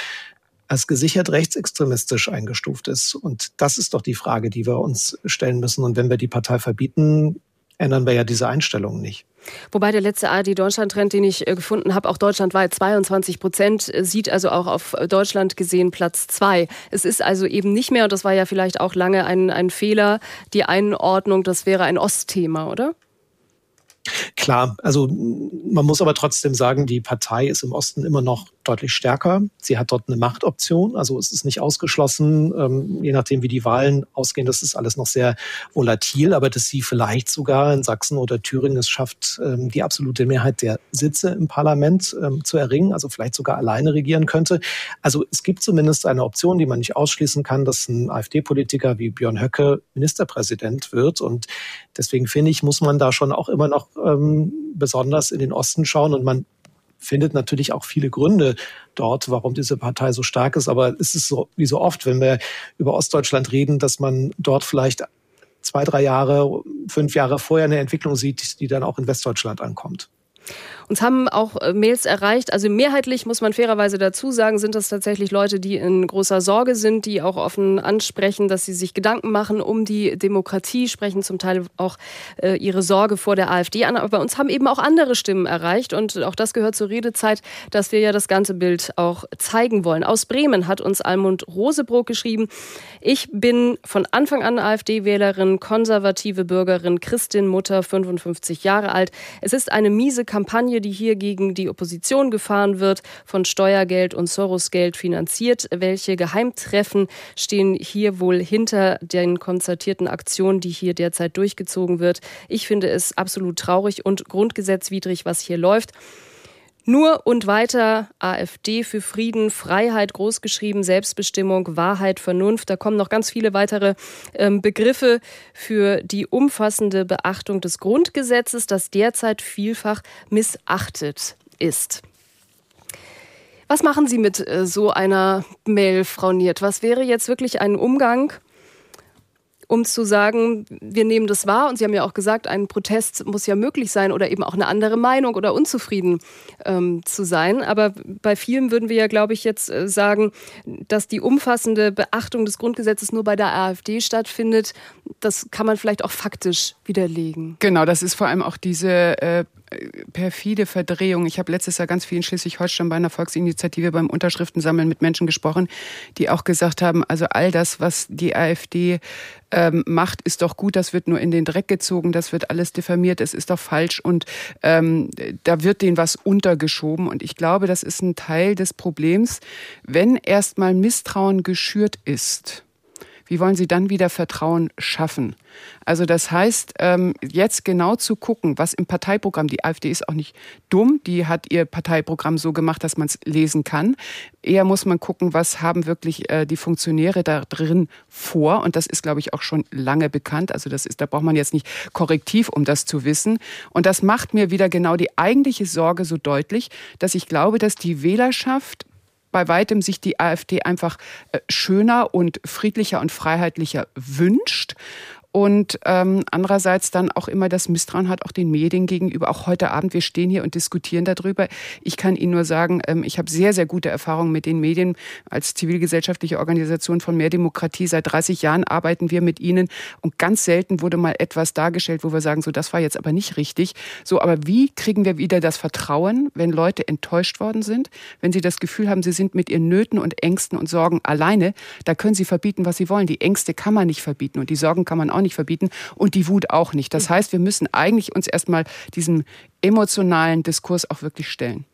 [0.67, 3.15] als gesichert rechtsextremistisch eingestuft ist.
[3.15, 5.85] Und das ist doch die Frage, die wir uns stellen müssen.
[5.85, 7.43] Und wenn wir die Partei verbieten,
[7.79, 9.27] ändern wir ja diese Einstellung nicht.
[9.73, 14.31] Wobei der letzte ARD-Deutschland-Trend, den ich äh, gefunden habe, auch deutschlandweit 22 Prozent, äh, sieht
[14.31, 16.69] also auch auf Deutschland gesehen Platz zwei.
[16.91, 19.71] Es ist also eben nicht mehr, und das war ja vielleicht auch lange ein, ein
[19.71, 20.21] Fehler,
[20.53, 22.95] die Einordnung, das wäre ein Ostthema, oder?
[24.37, 28.93] Klar, also man muss aber trotzdem sagen, die Partei ist im Osten immer noch deutlich
[28.93, 29.43] stärker.
[29.61, 33.65] Sie hat dort eine Machtoption, also es ist nicht ausgeschlossen, ähm, je nachdem wie die
[33.65, 35.37] Wahlen ausgehen, das ist alles noch sehr
[35.75, 40.27] volatil, aber dass sie vielleicht sogar in Sachsen oder Thüringen es schafft, ähm, die absolute
[40.27, 44.61] Mehrheit der Sitze im Parlament ähm, zu erringen, also vielleicht sogar alleine regieren könnte.
[45.03, 49.11] Also es gibt zumindest eine Option, die man nicht ausschließen kann, dass ein AfD-Politiker wie
[49.11, 51.47] Björn Höcke Ministerpräsident wird und
[51.97, 55.85] deswegen finde ich, muss man da schon auch immer noch ähm, besonders in den Osten
[55.85, 56.47] schauen und man
[56.99, 58.55] findet natürlich auch viele Gründe
[58.95, 60.69] dort, warum diese Partei so stark ist.
[60.69, 62.39] Aber es ist so, wie so oft, wenn wir
[62.79, 65.03] über Ostdeutschland reden, dass man dort vielleicht
[65.63, 70.09] zwei, drei Jahre, fünf Jahre vorher eine Entwicklung sieht, die dann auch in Westdeutschland ankommt.
[70.93, 72.53] Uns haben auch äh, Mails erreicht.
[72.53, 76.75] Also mehrheitlich muss man fairerweise dazu sagen, sind das tatsächlich Leute, die in großer Sorge
[76.75, 81.39] sind, die auch offen ansprechen, dass sie sich Gedanken machen um die Demokratie, sprechen zum
[81.39, 81.97] Teil auch
[82.43, 83.97] äh, ihre Sorge vor der AfD an.
[83.97, 87.41] Aber bei uns haben eben auch andere Stimmen erreicht und auch das gehört zur Redezeit,
[87.71, 90.05] dass wir ja das ganze Bild auch zeigen wollen.
[90.05, 92.49] Aus Bremen hat uns Almund Rosebrook geschrieben.
[93.01, 99.11] Ich bin von Anfang an AfD-Wählerin, konservative Bürgerin, Christin, Mutter, 55 Jahre alt.
[99.41, 104.29] Es ist eine miese Kampagne, die hier gegen die Opposition gefahren wird, von Steuergeld und
[104.29, 105.69] Soros-Geld finanziert.
[105.75, 112.21] Welche Geheimtreffen stehen hier wohl hinter den konzertierten Aktionen, die hier derzeit durchgezogen wird?
[112.49, 115.93] Ich finde es absolut traurig und grundgesetzwidrig, was hier läuft.
[116.85, 122.71] Nur und weiter AfD für Frieden, Freiheit großgeschrieben, Selbstbestimmung, Wahrheit, Vernunft.
[122.71, 123.95] Da kommen noch ganz viele weitere
[124.35, 125.21] ähm, Begriffe
[125.55, 132.03] für die umfassende Beachtung des Grundgesetzes, das derzeit vielfach missachtet ist.
[133.69, 136.63] Was machen Sie mit äh, so einer Mail, Frau Niert?
[136.63, 138.33] Was wäre jetzt wirklich ein Umgang
[139.69, 141.69] um zu sagen, wir nehmen das wahr.
[141.69, 144.55] Und Sie haben ja auch gesagt, ein Protest muss ja möglich sein oder eben auch
[144.55, 146.21] eine andere Meinung oder unzufrieden
[146.65, 147.63] ähm, zu sein.
[147.63, 150.33] Aber bei vielen würden wir ja, glaube ich, jetzt äh, sagen,
[150.89, 154.75] dass die umfassende Beachtung des Grundgesetzes nur bei der AfD stattfindet.
[155.21, 157.57] Das kann man vielleicht auch faktisch widerlegen.
[157.59, 159.45] Genau, das ist vor allem auch diese äh,
[160.13, 161.27] perfide Verdrehung.
[161.27, 165.27] Ich habe letztes Jahr ganz viel in Schleswig-Holstein bei einer Volksinitiative beim Unterschriftensammeln mit Menschen
[165.27, 165.69] gesprochen,
[166.19, 169.01] die auch gesagt haben, also all das, was die AfD
[169.51, 172.73] ähm, macht, ist doch gut, das wird nur in den Dreck gezogen, das wird alles
[172.73, 174.25] diffamiert, es ist doch falsch und
[174.63, 175.11] ähm,
[175.45, 177.09] da wird denen was untergeschoben.
[177.09, 179.41] Und ich glaube, das ist ein Teil des Problems,
[179.85, 182.65] wenn erstmal Misstrauen geschürt ist
[183.33, 185.37] wie wollen Sie dann wieder Vertrauen schaffen?
[185.87, 190.13] Also das heißt, ähm, jetzt genau zu gucken, was im Parteiprogramm, die AfD ist auch
[190.13, 190.37] nicht
[190.69, 193.97] dumm, die hat ihr Parteiprogramm so gemacht, dass man es lesen kann.
[194.43, 198.63] Eher muss man gucken, was haben wirklich äh, die Funktionäre da drin vor.
[198.65, 200.53] Und das ist, glaube ich, auch schon lange bekannt.
[200.53, 203.39] Also das ist, da braucht man jetzt nicht korrektiv, um das zu wissen.
[203.71, 206.69] Und das macht mir wieder genau die eigentliche Sorge so deutlich,
[206.99, 208.85] dass ich glaube, dass die Wählerschaft
[209.33, 210.99] bei weitem sich die AfD einfach
[211.33, 214.75] äh, schöner und friedlicher und freiheitlicher wünscht
[215.33, 219.31] Und ähm, andererseits dann auch immer das Misstrauen hat auch den Medien gegenüber.
[219.31, 221.49] Auch heute Abend, wir stehen hier und diskutieren darüber.
[221.81, 224.95] Ich kann Ihnen nur sagen, ähm, ich habe sehr, sehr gute Erfahrungen mit den Medien.
[225.31, 229.69] Als zivilgesellschaftliche Organisation von Mehr Demokratie seit 30 Jahren arbeiten wir mit ihnen.
[230.03, 233.13] Und ganz selten wurde mal etwas dargestellt, wo wir sagen, so das war jetzt aber
[233.13, 233.73] nicht richtig.
[234.05, 237.89] So, aber wie kriegen wir wieder das Vertrauen, wenn Leute enttäuscht worden sind,
[238.21, 241.55] wenn sie das Gefühl haben, sie sind mit ihren Nöten und Ängsten und Sorgen alleine,
[241.87, 243.07] da können sie verbieten, was sie wollen.
[243.07, 246.15] Die Ängste kann man nicht verbieten und die Sorgen kann man auch nicht verbieten und
[246.15, 246.95] die Wut auch nicht.
[246.95, 249.25] Das heißt, wir müssen eigentlich uns erstmal diesem
[249.63, 251.65] emotionalen Diskurs auch wirklich stellen.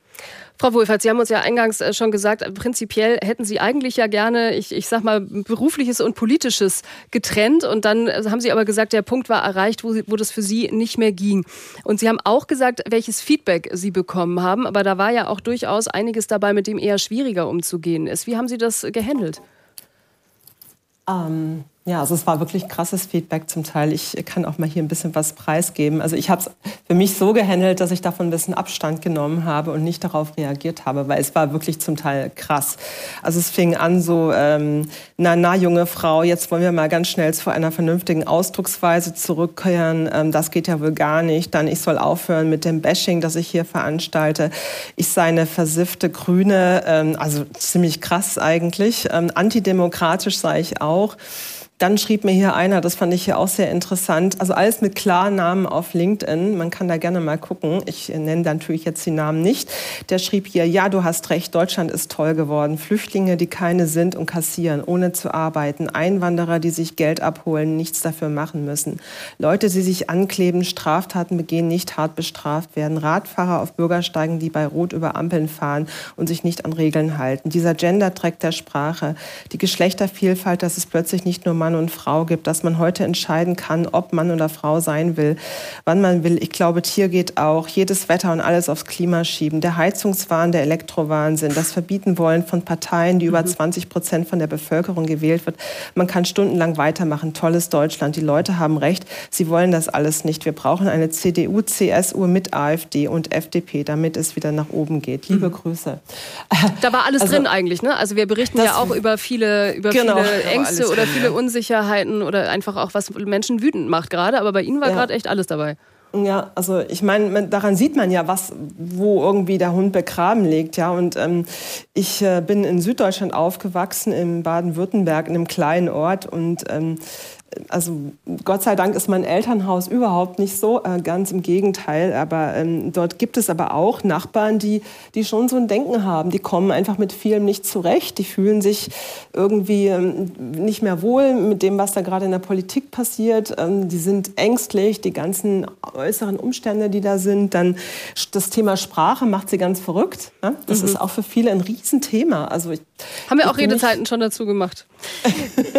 [0.61, 4.09] Frau Wohlfahrt, Sie haben uns ja eingangs äh, schon gesagt, prinzipiell hätten Sie eigentlich ja
[4.09, 6.83] gerne, ich, ich sag mal, berufliches und politisches
[7.13, 7.63] getrennt.
[7.63, 10.43] Und dann äh, haben Sie aber gesagt, der Punkt war erreicht, wo, wo das für
[10.43, 11.45] Sie nicht mehr ging.
[11.85, 14.67] Und Sie haben auch gesagt, welches Feedback Sie bekommen haben.
[14.67, 18.27] Aber da war ja auch durchaus einiges dabei, mit dem eher schwieriger umzugehen ist.
[18.27, 19.41] Wie haben Sie das gehandelt?
[21.09, 23.95] Ähm, ja, also es war wirklich krasses Feedback zum Teil.
[23.95, 26.03] Ich kann auch mal hier ein bisschen was preisgeben.
[26.03, 26.51] Also ich habe es
[26.87, 30.37] für mich so gehandelt, dass ich davon ein bisschen Abstand genommen habe und nicht darauf
[30.37, 32.77] reagiert habe, weil es war wirklich zum Teil krass.
[33.23, 37.09] Also es fing an so, ähm, na, na, junge Frau, jetzt wollen wir mal ganz
[37.09, 40.11] schnell zu einer vernünftigen Ausdrucksweise zurückkehren.
[40.13, 41.55] Ähm, das geht ja wohl gar nicht.
[41.55, 44.51] Dann, ich soll aufhören mit dem Bashing, das ich hier veranstalte.
[44.97, 49.09] Ich sei eine versiffte Grüne, ähm, also ziemlich krass eigentlich.
[49.11, 51.17] Ähm, antidemokratisch sei ich auch.
[51.79, 54.97] Dann schrieb mir hier einer, das fand ich hier auch sehr interessant, also alles mit
[54.97, 59.43] Klarnamen auf LinkedIn, man kann da gerne mal gucken, ich nenne natürlich jetzt die Namen
[59.43, 59.71] nicht,
[60.11, 64.17] der schrieb hier, ja, du hast recht, Deutschland ist toll geworden, Flüchtlinge, die keine sind
[64.17, 68.99] und kassieren, ohne zu arbeiten, Einwanderer, die sich Geld abholen, nichts dafür machen müssen,
[69.39, 74.67] Leute, die sich ankleben, Straftaten begehen, nicht hart bestraft werden, Radfahrer auf Bürgersteigen, die bei
[74.67, 75.87] Rot über Ampeln fahren
[76.17, 79.15] und sich nicht an Regeln halten, dieser Gender-Track der Sprache,
[79.53, 83.57] die Geschlechtervielfalt, dass es plötzlich nicht nur Mann und Frau gibt, dass man heute entscheiden
[83.57, 85.37] kann, ob Mann oder Frau sein will,
[85.85, 86.43] wann man will.
[86.43, 89.61] Ich glaube, hier geht auch jedes Wetter und alles aufs Klima schieben.
[89.61, 93.89] Der Heizungswahn, der Elektrowahnsinn, das Verbieten wollen von Parteien, die über 20 mhm.
[93.89, 95.57] Prozent von der Bevölkerung gewählt wird.
[95.95, 97.35] Man kann stundenlang weitermachen.
[97.35, 98.17] Tolles Deutschland.
[98.17, 99.05] Die Leute haben recht.
[99.31, 100.45] Sie wollen das alles nicht.
[100.45, 105.29] Wir brauchen eine CDU, CSU mit AfD und FDP, damit es wieder nach oben geht.
[105.29, 105.53] Liebe mhm.
[105.53, 105.99] Grüße.
[106.81, 107.97] Da war alles also, drin eigentlich, ne?
[107.97, 111.58] Also wir berichten ja auch über viele, über genau, viele Ängste oder viele Unsicherheiten.
[111.59, 114.41] Unsicherheiten oder einfach auch, was Menschen wütend macht gerade.
[114.41, 114.95] Aber bei Ihnen war ja.
[114.95, 115.77] gerade echt alles dabei.
[116.15, 120.79] Ja, also ich meine, daran sieht man ja, was, wo irgendwie der Hund begraben liegt,
[120.79, 120.91] ja.
[120.91, 121.45] Und ähm,
[121.93, 126.99] ich äh, bin in Süddeutschland aufgewachsen, in Baden-Württemberg, in einem kleinen Ort und ähm,
[127.69, 127.99] also
[128.45, 132.13] Gott sei Dank ist mein Elternhaus überhaupt nicht so, äh, ganz im Gegenteil.
[132.13, 134.83] Aber ähm, dort gibt es aber auch Nachbarn, die,
[135.15, 136.31] die schon so ein Denken haben.
[136.31, 138.19] Die kommen einfach mit vielem nicht zurecht.
[138.19, 138.91] Die fühlen sich
[139.33, 143.55] irgendwie ähm, nicht mehr wohl mit dem, was da gerade in der Politik passiert.
[143.59, 147.55] Ähm, die sind ängstlich, die ganzen äußeren Umstände, die da sind.
[147.55, 147.77] Dann
[148.33, 150.33] das Thema Sprache macht sie ganz verrückt.
[150.43, 150.55] Ne?
[150.67, 150.89] Das mhm.
[150.89, 152.47] ist auch für viele ein Riesenthema.
[152.47, 152.81] Also ich,
[153.31, 154.87] Haben wir auch Redezeiten schon dazu gemacht.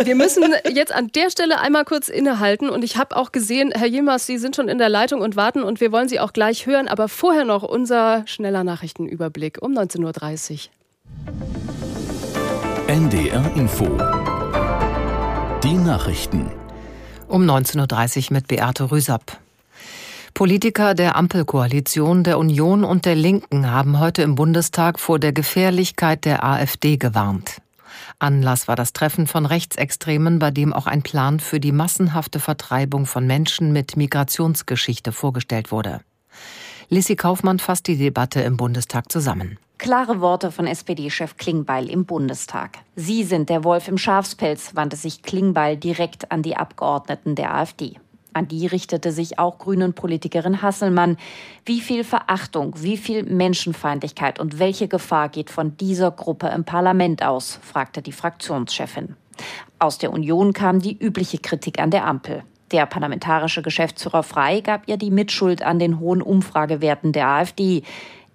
[0.03, 3.88] wir müssen jetzt an der Stelle einmal kurz innehalten und ich habe auch gesehen, Herr
[3.88, 6.65] Jilmers, Sie sind schon in der Leitung und warten und wir wollen Sie auch gleich
[6.65, 10.60] hören, aber vorher noch unser schneller Nachrichtenüberblick um 19.30 Uhr.
[12.88, 13.86] NDR Info.
[15.63, 16.51] Die Nachrichten.
[17.27, 19.38] Um 19.30 Uhr mit Beate Rüsapp.
[20.34, 26.26] Politiker der Ampelkoalition, der Union und der Linken haben heute im Bundestag vor der Gefährlichkeit
[26.26, 27.62] der AfD gewarnt.
[28.20, 33.06] Anlass war das Treffen von Rechtsextremen, bei dem auch ein Plan für die massenhafte Vertreibung
[33.06, 36.02] von Menschen mit Migrationsgeschichte vorgestellt wurde.
[36.89, 39.58] Lissy Kaufmann fasst die Debatte im Bundestag zusammen.
[39.78, 42.80] Klare Worte von SPD-Chef Klingbeil im Bundestag.
[42.96, 47.96] Sie sind der Wolf im Schafspelz, wandte sich Klingbeil direkt an die Abgeordneten der AfD.
[48.34, 51.18] An die richtete sich auch Grünen-Politikerin Hasselmann.
[51.65, 57.24] Wie viel Verachtung, wie viel Menschenfeindlichkeit und welche Gefahr geht von dieser Gruppe im Parlament
[57.24, 57.60] aus?
[57.62, 59.15] fragte die Fraktionschefin.
[59.80, 62.44] Aus der Union kam die übliche Kritik an der Ampel.
[62.72, 67.82] Der parlamentarische Geschäftsführer Frei gab ihr die Mitschuld an den hohen Umfragewerten der AfD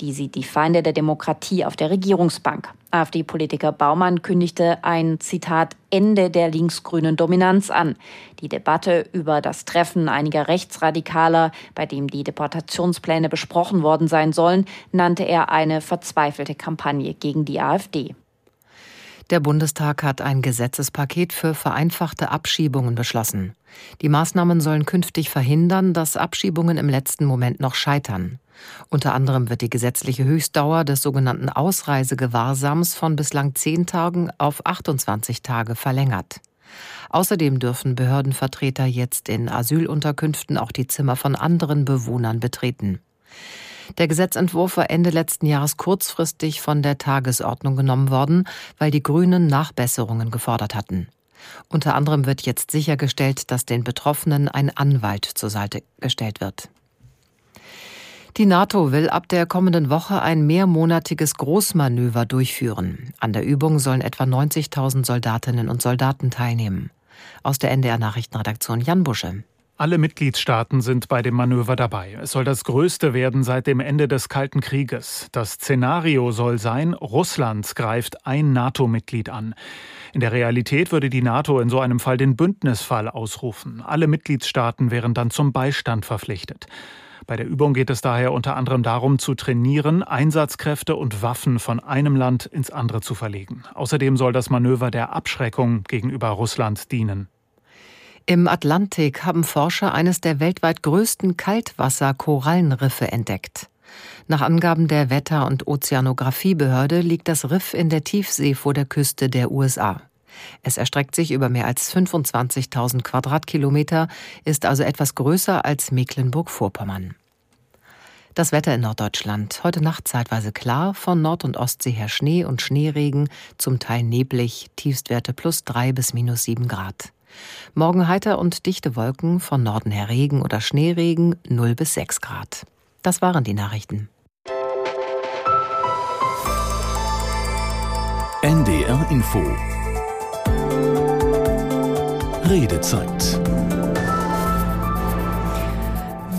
[0.00, 2.68] die sieht die Feinde der Demokratie auf der Regierungsbank.
[2.90, 7.96] AfD-Politiker Baumann kündigte ein Zitat Ende der linksgrünen Dominanz an.
[8.40, 14.64] Die Debatte über das Treffen einiger Rechtsradikaler, bei dem die Deportationspläne besprochen worden sein sollen,
[14.92, 18.14] nannte er eine verzweifelte Kampagne gegen die AfD.
[19.30, 23.54] Der Bundestag hat ein Gesetzespaket für vereinfachte Abschiebungen beschlossen.
[24.02, 28.38] Die Maßnahmen sollen künftig verhindern, dass Abschiebungen im letzten Moment noch scheitern.
[28.88, 35.42] Unter anderem wird die gesetzliche Höchstdauer des sogenannten Ausreisegewahrsams von bislang zehn Tagen auf 28
[35.42, 36.40] Tage verlängert.
[37.10, 43.00] Außerdem dürfen Behördenvertreter jetzt in Asylunterkünften auch die Zimmer von anderen Bewohnern betreten.
[43.98, 48.44] Der Gesetzentwurf war Ende letzten Jahres kurzfristig von der Tagesordnung genommen worden,
[48.78, 51.08] weil die Grünen Nachbesserungen gefordert hatten.
[51.68, 56.70] Unter anderem wird jetzt sichergestellt, dass den Betroffenen ein Anwalt zur Seite gestellt wird.
[58.36, 63.12] Die NATO will ab der kommenden Woche ein mehrmonatiges Großmanöver durchführen.
[63.20, 66.90] An der Übung sollen etwa 90.000 Soldatinnen und Soldaten teilnehmen.
[67.44, 69.44] Aus der NDR Nachrichtenredaktion Jan Busche.
[69.76, 72.18] Alle Mitgliedstaaten sind bei dem Manöver dabei.
[72.20, 75.28] Es soll das größte werden seit dem Ende des Kalten Krieges.
[75.30, 79.54] Das Szenario soll sein, Russland greift ein NATO-Mitglied an.
[80.12, 83.80] In der Realität würde die NATO in so einem Fall den Bündnisfall ausrufen.
[83.80, 86.66] Alle Mitgliedstaaten wären dann zum Beistand verpflichtet.
[87.26, 91.80] Bei der Übung geht es daher unter anderem darum, zu trainieren, Einsatzkräfte und Waffen von
[91.80, 93.62] einem Land ins andere zu verlegen.
[93.74, 97.28] Außerdem soll das Manöver der Abschreckung gegenüber Russland dienen.
[98.26, 103.68] Im Atlantik haben Forscher eines der weltweit größten Kaltwasser-Korallenriffe entdeckt.
[104.28, 109.28] Nach Angaben der Wetter- und Ozeanografiebehörde liegt das Riff in der Tiefsee vor der Küste
[109.28, 110.00] der USA.
[110.62, 114.08] Es erstreckt sich über mehr als 25.000 Quadratkilometer,
[114.44, 117.14] ist also etwas größer als Mecklenburg-Vorpommern.
[118.34, 119.60] Das Wetter in Norddeutschland.
[119.62, 124.70] Heute Nacht zeitweise klar, von Nord- und Ostsee her Schnee und Schneeregen, zum Teil neblig,
[124.74, 127.12] Tiefstwerte plus drei bis minus sieben Grad.
[127.74, 132.66] Morgen heiter und dichte Wolken, von Norden her Regen oder Schneeregen 0 bis 6 Grad.
[133.02, 134.08] Das waren die Nachrichten.
[138.42, 139.73] NDR Info
[142.42, 143.40] Redezeit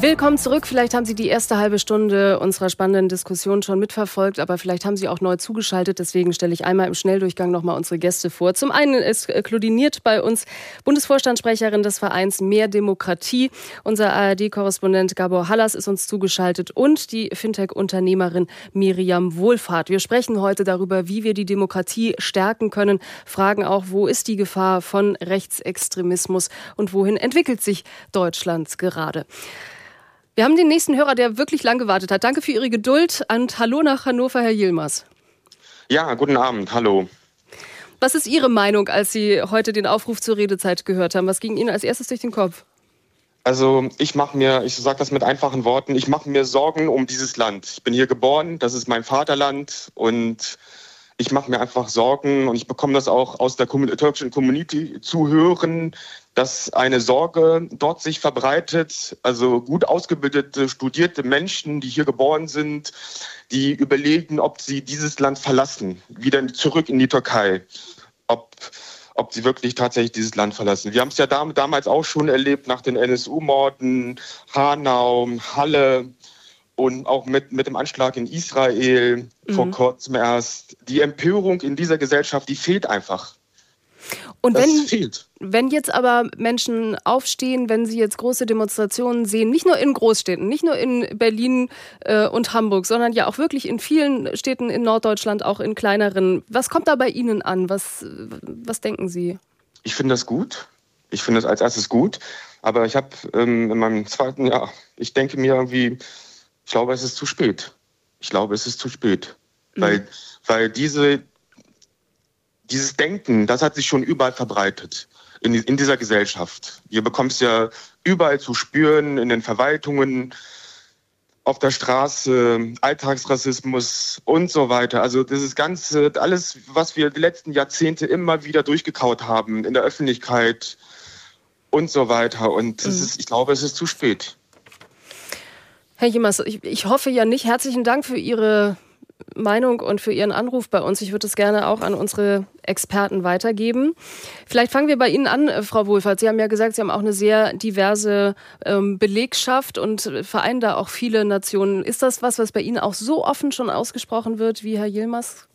[0.02, 0.68] Willkommen zurück.
[0.68, 4.98] Vielleicht haben Sie die erste halbe Stunde unserer spannenden Diskussion schon mitverfolgt, aber vielleicht haben
[4.98, 6.00] Sie auch neu zugeschaltet.
[6.00, 8.54] Deswegen stelle ich einmal im Schnelldurchgang nochmal unsere Gäste vor.
[8.54, 10.46] Zum einen ist kludiniert bei uns
[10.84, 13.50] Bundesvorstandssprecherin des Vereins Mehr Demokratie.
[13.84, 19.90] Unser ARD-Korrespondent Gabor Hallas ist uns zugeschaltet und die Fintech-Unternehmerin Miriam Wohlfahrt.
[19.90, 24.36] Wir sprechen heute darüber, wie wir die Demokratie stärken können, fragen auch, wo ist die
[24.36, 29.26] Gefahr von Rechtsextremismus und wohin entwickelt sich Deutschland gerade.
[30.38, 32.26] Wir haben den nächsten Hörer, der wirklich lang gewartet hat.
[32.26, 35.06] Danke für Ihre Geduld und hallo nach Hannover, Herr Yilmaz.
[35.90, 37.08] Ja, guten Abend, hallo.
[38.02, 41.26] Was ist Ihre Meinung, als Sie heute den Aufruf zur Redezeit gehört haben?
[41.26, 42.66] Was ging Ihnen als erstes durch den Kopf?
[43.46, 47.08] Also ich mache mir, ich sage das mit einfachen Worten, ich mache mir Sorgen um
[47.08, 47.66] dieses Land.
[47.68, 50.58] Ich bin hier geboren, das ist mein Vaterland und
[51.18, 55.30] ich mache mir einfach Sorgen und ich bekomme das auch aus der türkischen Community zu
[55.30, 55.96] hören,
[56.34, 59.18] dass eine Sorge dort sich verbreitet.
[59.24, 62.92] Also gut ausgebildete, studierte Menschen, die hier geboren sind,
[63.52, 67.64] die überlegen, ob sie dieses Land verlassen, wieder zurück in die Türkei.
[68.28, 68.54] Ob,
[69.14, 70.94] ob sie wirklich tatsächlich dieses Land verlassen.
[70.94, 74.20] Wir haben es ja damals auch schon erlebt nach den NSU-Morden,
[74.54, 76.10] Hanau, Halle
[76.76, 79.54] und auch mit, mit dem Anschlag in Israel mhm.
[79.54, 80.78] vor kurzem erst.
[80.88, 83.36] Die Empörung in dieser Gesellschaft, die fehlt einfach.
[84.42, 85.26] Und wenn, fehlt.
[85.40, 90.48] wenn jetzt aber Menschen aufstehen, wenn sie jetzt große Demonstrationen sehen, nicht nur in Großstädten,
[90.48, 91.70] nicht nur in Berlin
[92.02, 96.44] äh, und Hamburg, sondern ja auch wirklich in vielen Städten in Norddeutschland, auch in kleineren,
[96.48, 97.70] was kommt da bei Ihnen an?
[97.70, 98.06] Was,
[98.42, 99.40] was denken Sie?
[99.84, 100.68] Ich finde das gut.
[101.10, 102.20] Ich finde das als erstes gut.
[102.62, 105.98] Aber ich habe ähm, in meinem zweiten Jahr, ich denke mir irgendwie,
[106.66, 107.74] ich glaube, es ist zu spät.
[108.20, 109.36] Ich glaube, es ist zu spät.
[109.76, 109.82] Mhm.
[109.82, 110.08] Weil,
[110.48, 111.22] weil diese,
[112.64, 115.08] dieses Denken, das hat sich schon überall verbreitet
[115.42, 116.82] in, in dieser Gesellschaft.
[116.90, 117.70] Ihr bekommt es ja
[118.04, 120.34] überall zu spüren, in den Verwaltungen,
[121.44, 125.04] auf der Straße, Alltagsrassismus und so weiter.
[125.04, 129.76] Also das ist Ganze, alles, was wir die letzten Jahrzehnte immer wieder durchgekaut haben in
[129.76, 130.78] der Öffentlichkeit
[131.70, 132.52] und so weiter.
[132.52, 132.90] Und mhm.
[132.90, 134.38] ist, ich glaube, es ist zu spät.
[135.96, 137.46] Herr Jimmers, ich, ich hoffe ja nicht.
[137.46, 138.76] Herzlichen Dank für Ihre
[139.34, 141.02] Meinung und für Ihren Anruf bei uns.
[141.02, 143.94] Ich würde es gerne auch an unsere Experten weitergeben.
[144.46, 146.20] Vielleicht fangen wir bei Ihnen an, äh, Frau Wohlfahrt.
[146.20, 150.76] Sie haben ja gesagt, Sie haben auch eine sehr diverse ähm, Belegschaft und vereinen da
[150.76, 151.84] auch viele Nationen.
[151.84, 155.48] Ist das was, was bei Ihnen auch so offen schon ausgesprochen wird wie Herr Yilmaz?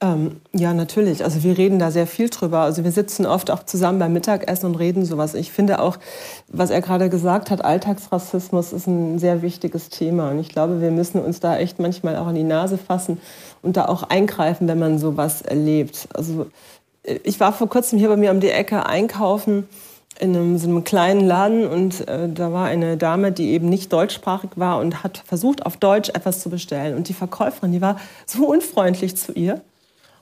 [0.00, 1.24] Ähm, ja, natürlich.
[1.24, 2.60] Also wir reden da sehr viel drüber.
[2.60, 5.34] Also wir sitzen oft auch zusammen beim Mittagessen und reden sowas.
[5.34, 5.98] Ich finde auch,
[6.46, 10.30] was er gerade gesagt hat, Alltagsrassismus ist ein sehr wichtiges Thema.
[10.30, 13.20] Und ich glaube, wir müssen uns da echt manchmal auch an die Nase fassen
[13.62, 16.08] und da auch eingreifen, wenn man sowas erlebt.
[16.14, 16.46] Also
[17.02, 19.68] ich war vor kurzem hier bei mir um die Ecke einkaufen
[20.20, 23.92] in einem, so einem kleinen Laden und äh, da war eine Dame, die eben nicht
[23.92, 26.96] deutschsprachig war und hat versucht, auf Deutsch etwas zu bestellen.
[26.96, 29.60] Und die Verkäuferin, die war so unfreundlich zu ihr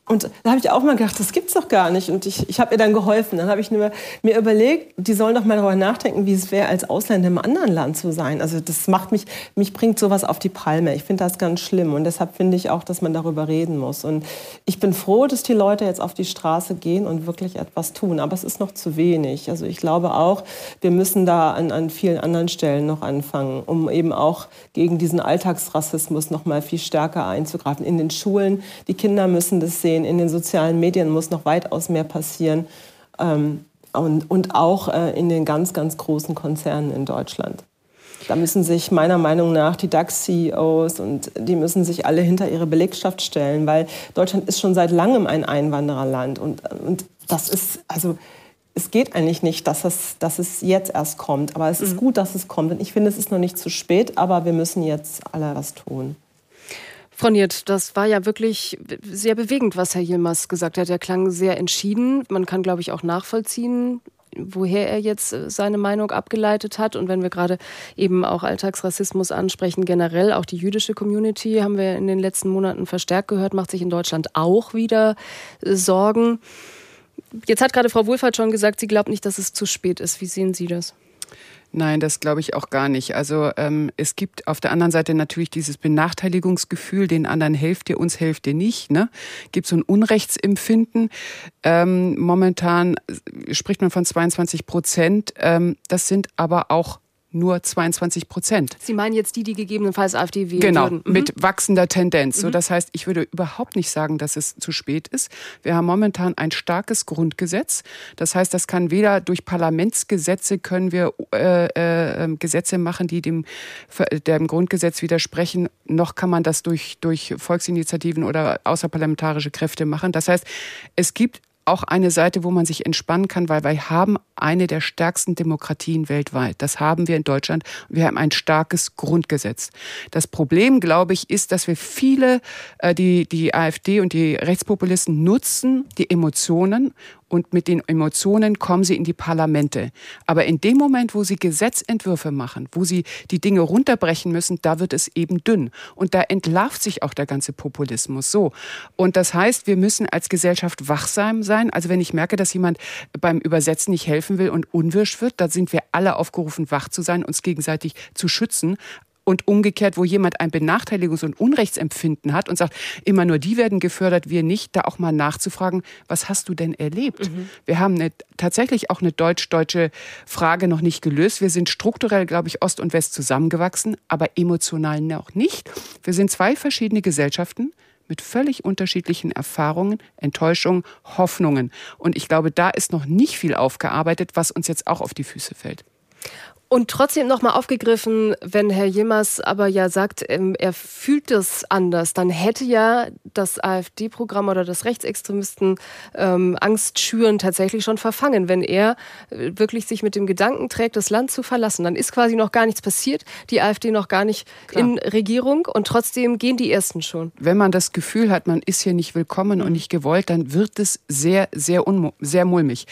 [0.09, 2.11] Und da habe ich auch mal gedacht, das gibt's doch gar nicht.
[2.11, 3.39] Und ich, ich habe ihr dann geholfen.
[3.39, 3.91] Dann habe ich mir,
[4.23, 7.73] mir überlegt, die sollen doch mal darüber nachdenken, wie es wäre, als Ausländer im anderen
[7.73, 8.41] Land zu sein.
[8.41, 9.25] Also das macht mich,
[9.57, 10.95] mich bringt sowas auf die Palme.
[10.95, 11.93] Ich finde das ganz schlimm.
[11.93, 14.05] Und deshalb finde ich auch, dass man darüber reden muss.
[14.05, 14.25] Und
[14.65, 18.21] ich bin froh, dass die Leute jetzt auf die Straße gehen und wirklich etwas tun.
[18.21, 19.51] Aber es ist noch zu wenig.
[19.51, 20.45] Also ich glaube auch,
[20.83, 25.19] wir müssen da an, an vielen anderen Stellen noch anfangen, um eben auch gegen diesen
[25.19, 27.85] Alltagsrassismus noch mal viel stärker einzugreifen.
[27.85, 30.05] In den Schulen, die Kinder müssen das sehen sehen.
[30.05, 32.67] In den sozialen Medien muss noch weitaus mehr passieren.
[33.19, 37.65] Ähm, und, und auch äh, in den ganz, ganz großen Konzernen in Deutschland.
[38.29, 42.67] Da müssen sich meiner Meinung nach die DAX-CEOs und die müssen sich alle hinter ihre
[42.67, 46.39] Belegschaft stellen, weil Deutschland ist schon seit langem ein Einwandererland.
[46.39, 48.19] Und, und das ist, also
[48.75, 51.57] es geht eigentlich nicht, dass es, dass es jetzt erst kommt.
[51.57, 51.99] Aber es ist mhm.
[51.99, 52.73] gut, dass es kommt.
[52.73, 55.75] Und ich finde, es ist noch nicht zu spät, aber wir müssen jetzt alle was
[55.75, 56.17] tun.
[57.19, 60.91] Frau Niert, das war ja wirklich sehr bewegend, was Herr Yilmaz gesagt hat.
[60.91, 62.25] Er klang sehr entschieden.
[62.29, 64.03] Man kann, glaube ich, auch nachvollziehen,
[64.37, 66.95] woher er jetzt äh, seine Meinung abgeleitet hat.
[66.95, 67.57] Und wenn wir gerade
[67.97, 72.85] eben auch Alltagsrassismus ansprechen, generell auch die jüdische Community, haben wir in den letzten Monaten
[72.85, 75.17] verstärkt gehört, macht sich in Deutschland auch wieder
[75.63, 76.39] äh, Sorgen.
[77.47, 80.21] Jetzt hat gerade Frau Wohlfahrt schon gesagt, sie glaubt nicht, dass es zu spät ist.
[80.21, 80.93] Wie sehen Sie das?
[81.73, 83.15] Nein, das glaube ich auch gar nicht.
[83.15, 88.01] Also ähm, es gibt auf der anderen Seite natürlich dieses Benachteiligungsgefühl, den anderen helft ihr,
[88.01, 88.91] uns helft ihr nicht.
[88.91, 89.11] Ne?
[89.53, 91.11] Gibt so ein Unrechtsempfinden.
[91.63, 92.97] Ähm, momentan
[93.51, 95.35] spricht man von 22 Prozent.
[95.39, 97.01] Ähm, das sind aber auch
[97.39, 98.77] nur 22 Prozent.
[98.81, 101.03] Sie meinen jetzt die, die gegebenenfalls AfD wählen genau, würden?
[101.05, 101.13] Genau, mhm.
[101.13, 102.39] mit wachsender Tendenz.
[102.39, 102.41] Mhm.
[102.43, 105.31] So, das heißt, ich würde überhaupt nicht sagen, dass es zu spät ist.
[105.63, 107.83] Wir haben momentan ein starkes Grundgesetz.
[108.17, 113.23] Das heißt, das kann weder durch Parlamentsgesetze können wir äh, äh, ähm, Gesetze machen, die
[113.23, 113.45] dem,
[114.27, 120.13] dem Grundgesetz widersprechen, noch kann man das durch, durch Volksinitiativen oder außerparlamentarische Kräfte machen.
[120.13, 120.45] Das heißt,
[120.97, 124.81] es gibt auch eine Seite, wo man sich entspannen kann, weil wir haben eine der
[124.81, 126.57] stärksten Demokratien weltweit.
[126.59, 127.65] Das haben wir in Deutschland.
[127.89, 129.71] Wir haben ein starkes Grundgesetz.
[130.11, 132.41] Das Problem, glaube ich, ist, dass wir viele,
[132.79, 136.95] äh, die, die AfD und die Rechtspopulisten nutzen die Emotionen
[137.29, 139.91] und mit den Emotionen kommen sie in die Parlamente.
[140.27, 144.79] Aber in dem Moment, wo sie Gesetzentwürfe machen, wo sie die Dinge runterbrechen müssen, da
[144.79, 145.71] wird es eben dünn.
[145.95, 148.53] Und da entlarvt sich auch der ganze Populismus so.
[148.95, 151.71] Und das heißt, wir müssen als Gesellschaft wachsam sein.
[151.71, 152.79] Also wenn ich merke, dass jemand
[153.21, 157.03] beim Übersetzen nicht helfen will und unwirsch wird, da sind wir alle aufgerufen, wach zu
[157.03, 158.77] sein, uns gegenseitig zu schützen.
[159.29, 162.75] Und umgekehrt, wo jemand ein Benachteiligungs- und Unrechtsempfinden hat und sagt,
[163.05, 166.75] immer nur die werden gefördert, wir nicht, da auch mal nachzufragen, was hast du denn
[166.75, 167.29] erlebt?
[167.29, 167.51] Mhm.
[167.65, 169.91] Wir haben eine, tatsächlich auch eine deutsch-deutsche
[170.27, 171.41] Frage noch nicht gelöst.
[171.41, 175.73] Wir sind strukturell, glaube ich, Ost und West zusammengewachsen, aber emotional noch nicht.
[176.05, 177.73] Wir sind zwei verschiedene Gesellschaften
[178.07, 181.73] mit völlig unterschiedlichen Erfahrungen, Enttäuschungen, Hoffnungen.
[181.99, 185.25] Und ich glaube, da ist noch nicht viel aufgearbeitet, was uns jetzt auch auf die
[185.25, 185.85] Füße fällt.
[186.69, 192.13] Und trotzdem nochmal aufgegriffen, wenn Herr Jemers aber ja sagt, ähm, er fühlt das anders,
[192.13, 195.77] dann hätte ja das AfD-Programm oder das Rechtsextremisten
[196.15, 198.97] ähm, Angst schüren tatsächlich schon verfangen, wenn er
[199.31, 201.85] äh, wirklich sich mit dem Gedanken trägt, das Land zu verlassen.
[201.85, 204.83] Dann ist quasi noch gar nichts passiert, die AfD noch gar nicht Klar.
[204.83, 207.31] in Regierung und trotzdem gehen die Ersten schon.
[207.39, 210.81] Wenn man das Gefühl hat, man ist hier nicht willkommen und nicht gewollt, dann wird
[210.81, 211.85] es sehr, sehr,
[212.19, 212.87] sehr mulmig.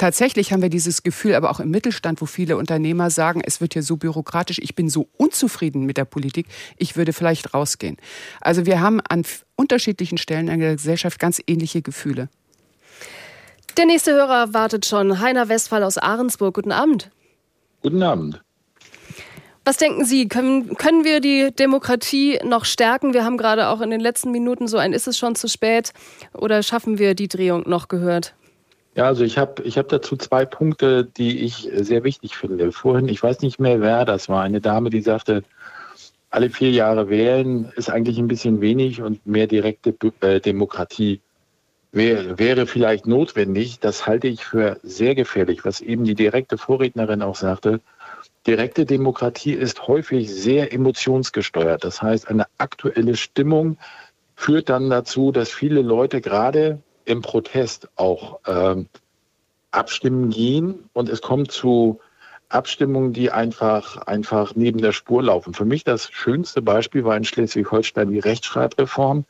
[0.00, 3.74] Tatsächlich haben wir dieses Gefühl, aber auch im Mittelstand, wo viele Unternehmer sagen, es wird
[3.74, 6.46] hier so bürokratisch, ich bin so unzufrieden mit der Politik,
[6.78, 7.98] ich würde vielleicht rausgehen.
[8.40, 9.24] Also wir haben an
[9.56, 12.30] unterschiedlichen Stellen in der Gesellschaft ganz ähnliche Gefühle.
[13.76, 15.20] Der nächste Hörer wartet schon.
[15.20, 16.54] Heiner Westphal aus Ahrensburg.
[16.54, 17.10] Guten Abend.
[17.82, 18.40] Guten Abend.
[19.66, 23.12] Was denken Sie, können, können wir die Demokratie noch stärken?
[23.12, 25.92] Wir haben gerade auch in den letzten Minuten so ein Ist es schon zu spät
[26.32, 28.34] oder schaffen wir die Drehung noch gehört?
[28.96, 32.72] Ja, also ich habe ich hab dazu zwei Punkte, die ich sehr wichtig finde.
[32.72, 35.44] Vorhin, ich weiß nicht mehr, wer das war, eine Dame, die sagte,
[36.30, 41.20] alle vier Jahre wählen ist eigentlich ein bisschen wenig und mehr direkte äh, Demokratie
[41.92, 43.80] wäre, wäre vielleicht notwendig.
[43.80, 47.80] Das halte ich für sehr gefährlich, was eben die direkte Vorrednerin auch sagte.
[48.46, 51.84] Direkte Demokratie ist häufig sehr emotionsgesteuert.
[51.84, 53.76] Das heißt, eine aktuelle Stimmung
[54.36, 56.80] führt dann dazu, dass viele Leute gerade
[57.10, 58.88] im Protest auch ähm,
[59.70, 62.00] abstimmen gehen und es kommt zu
[62.48, 65.54] Abstimmungen, die einfach, einfach neben der Spur laufen.
[65.54, 69.24] Für mich das schönste Beispiel war in Schleswig-Holstein die Rechtschreibreform.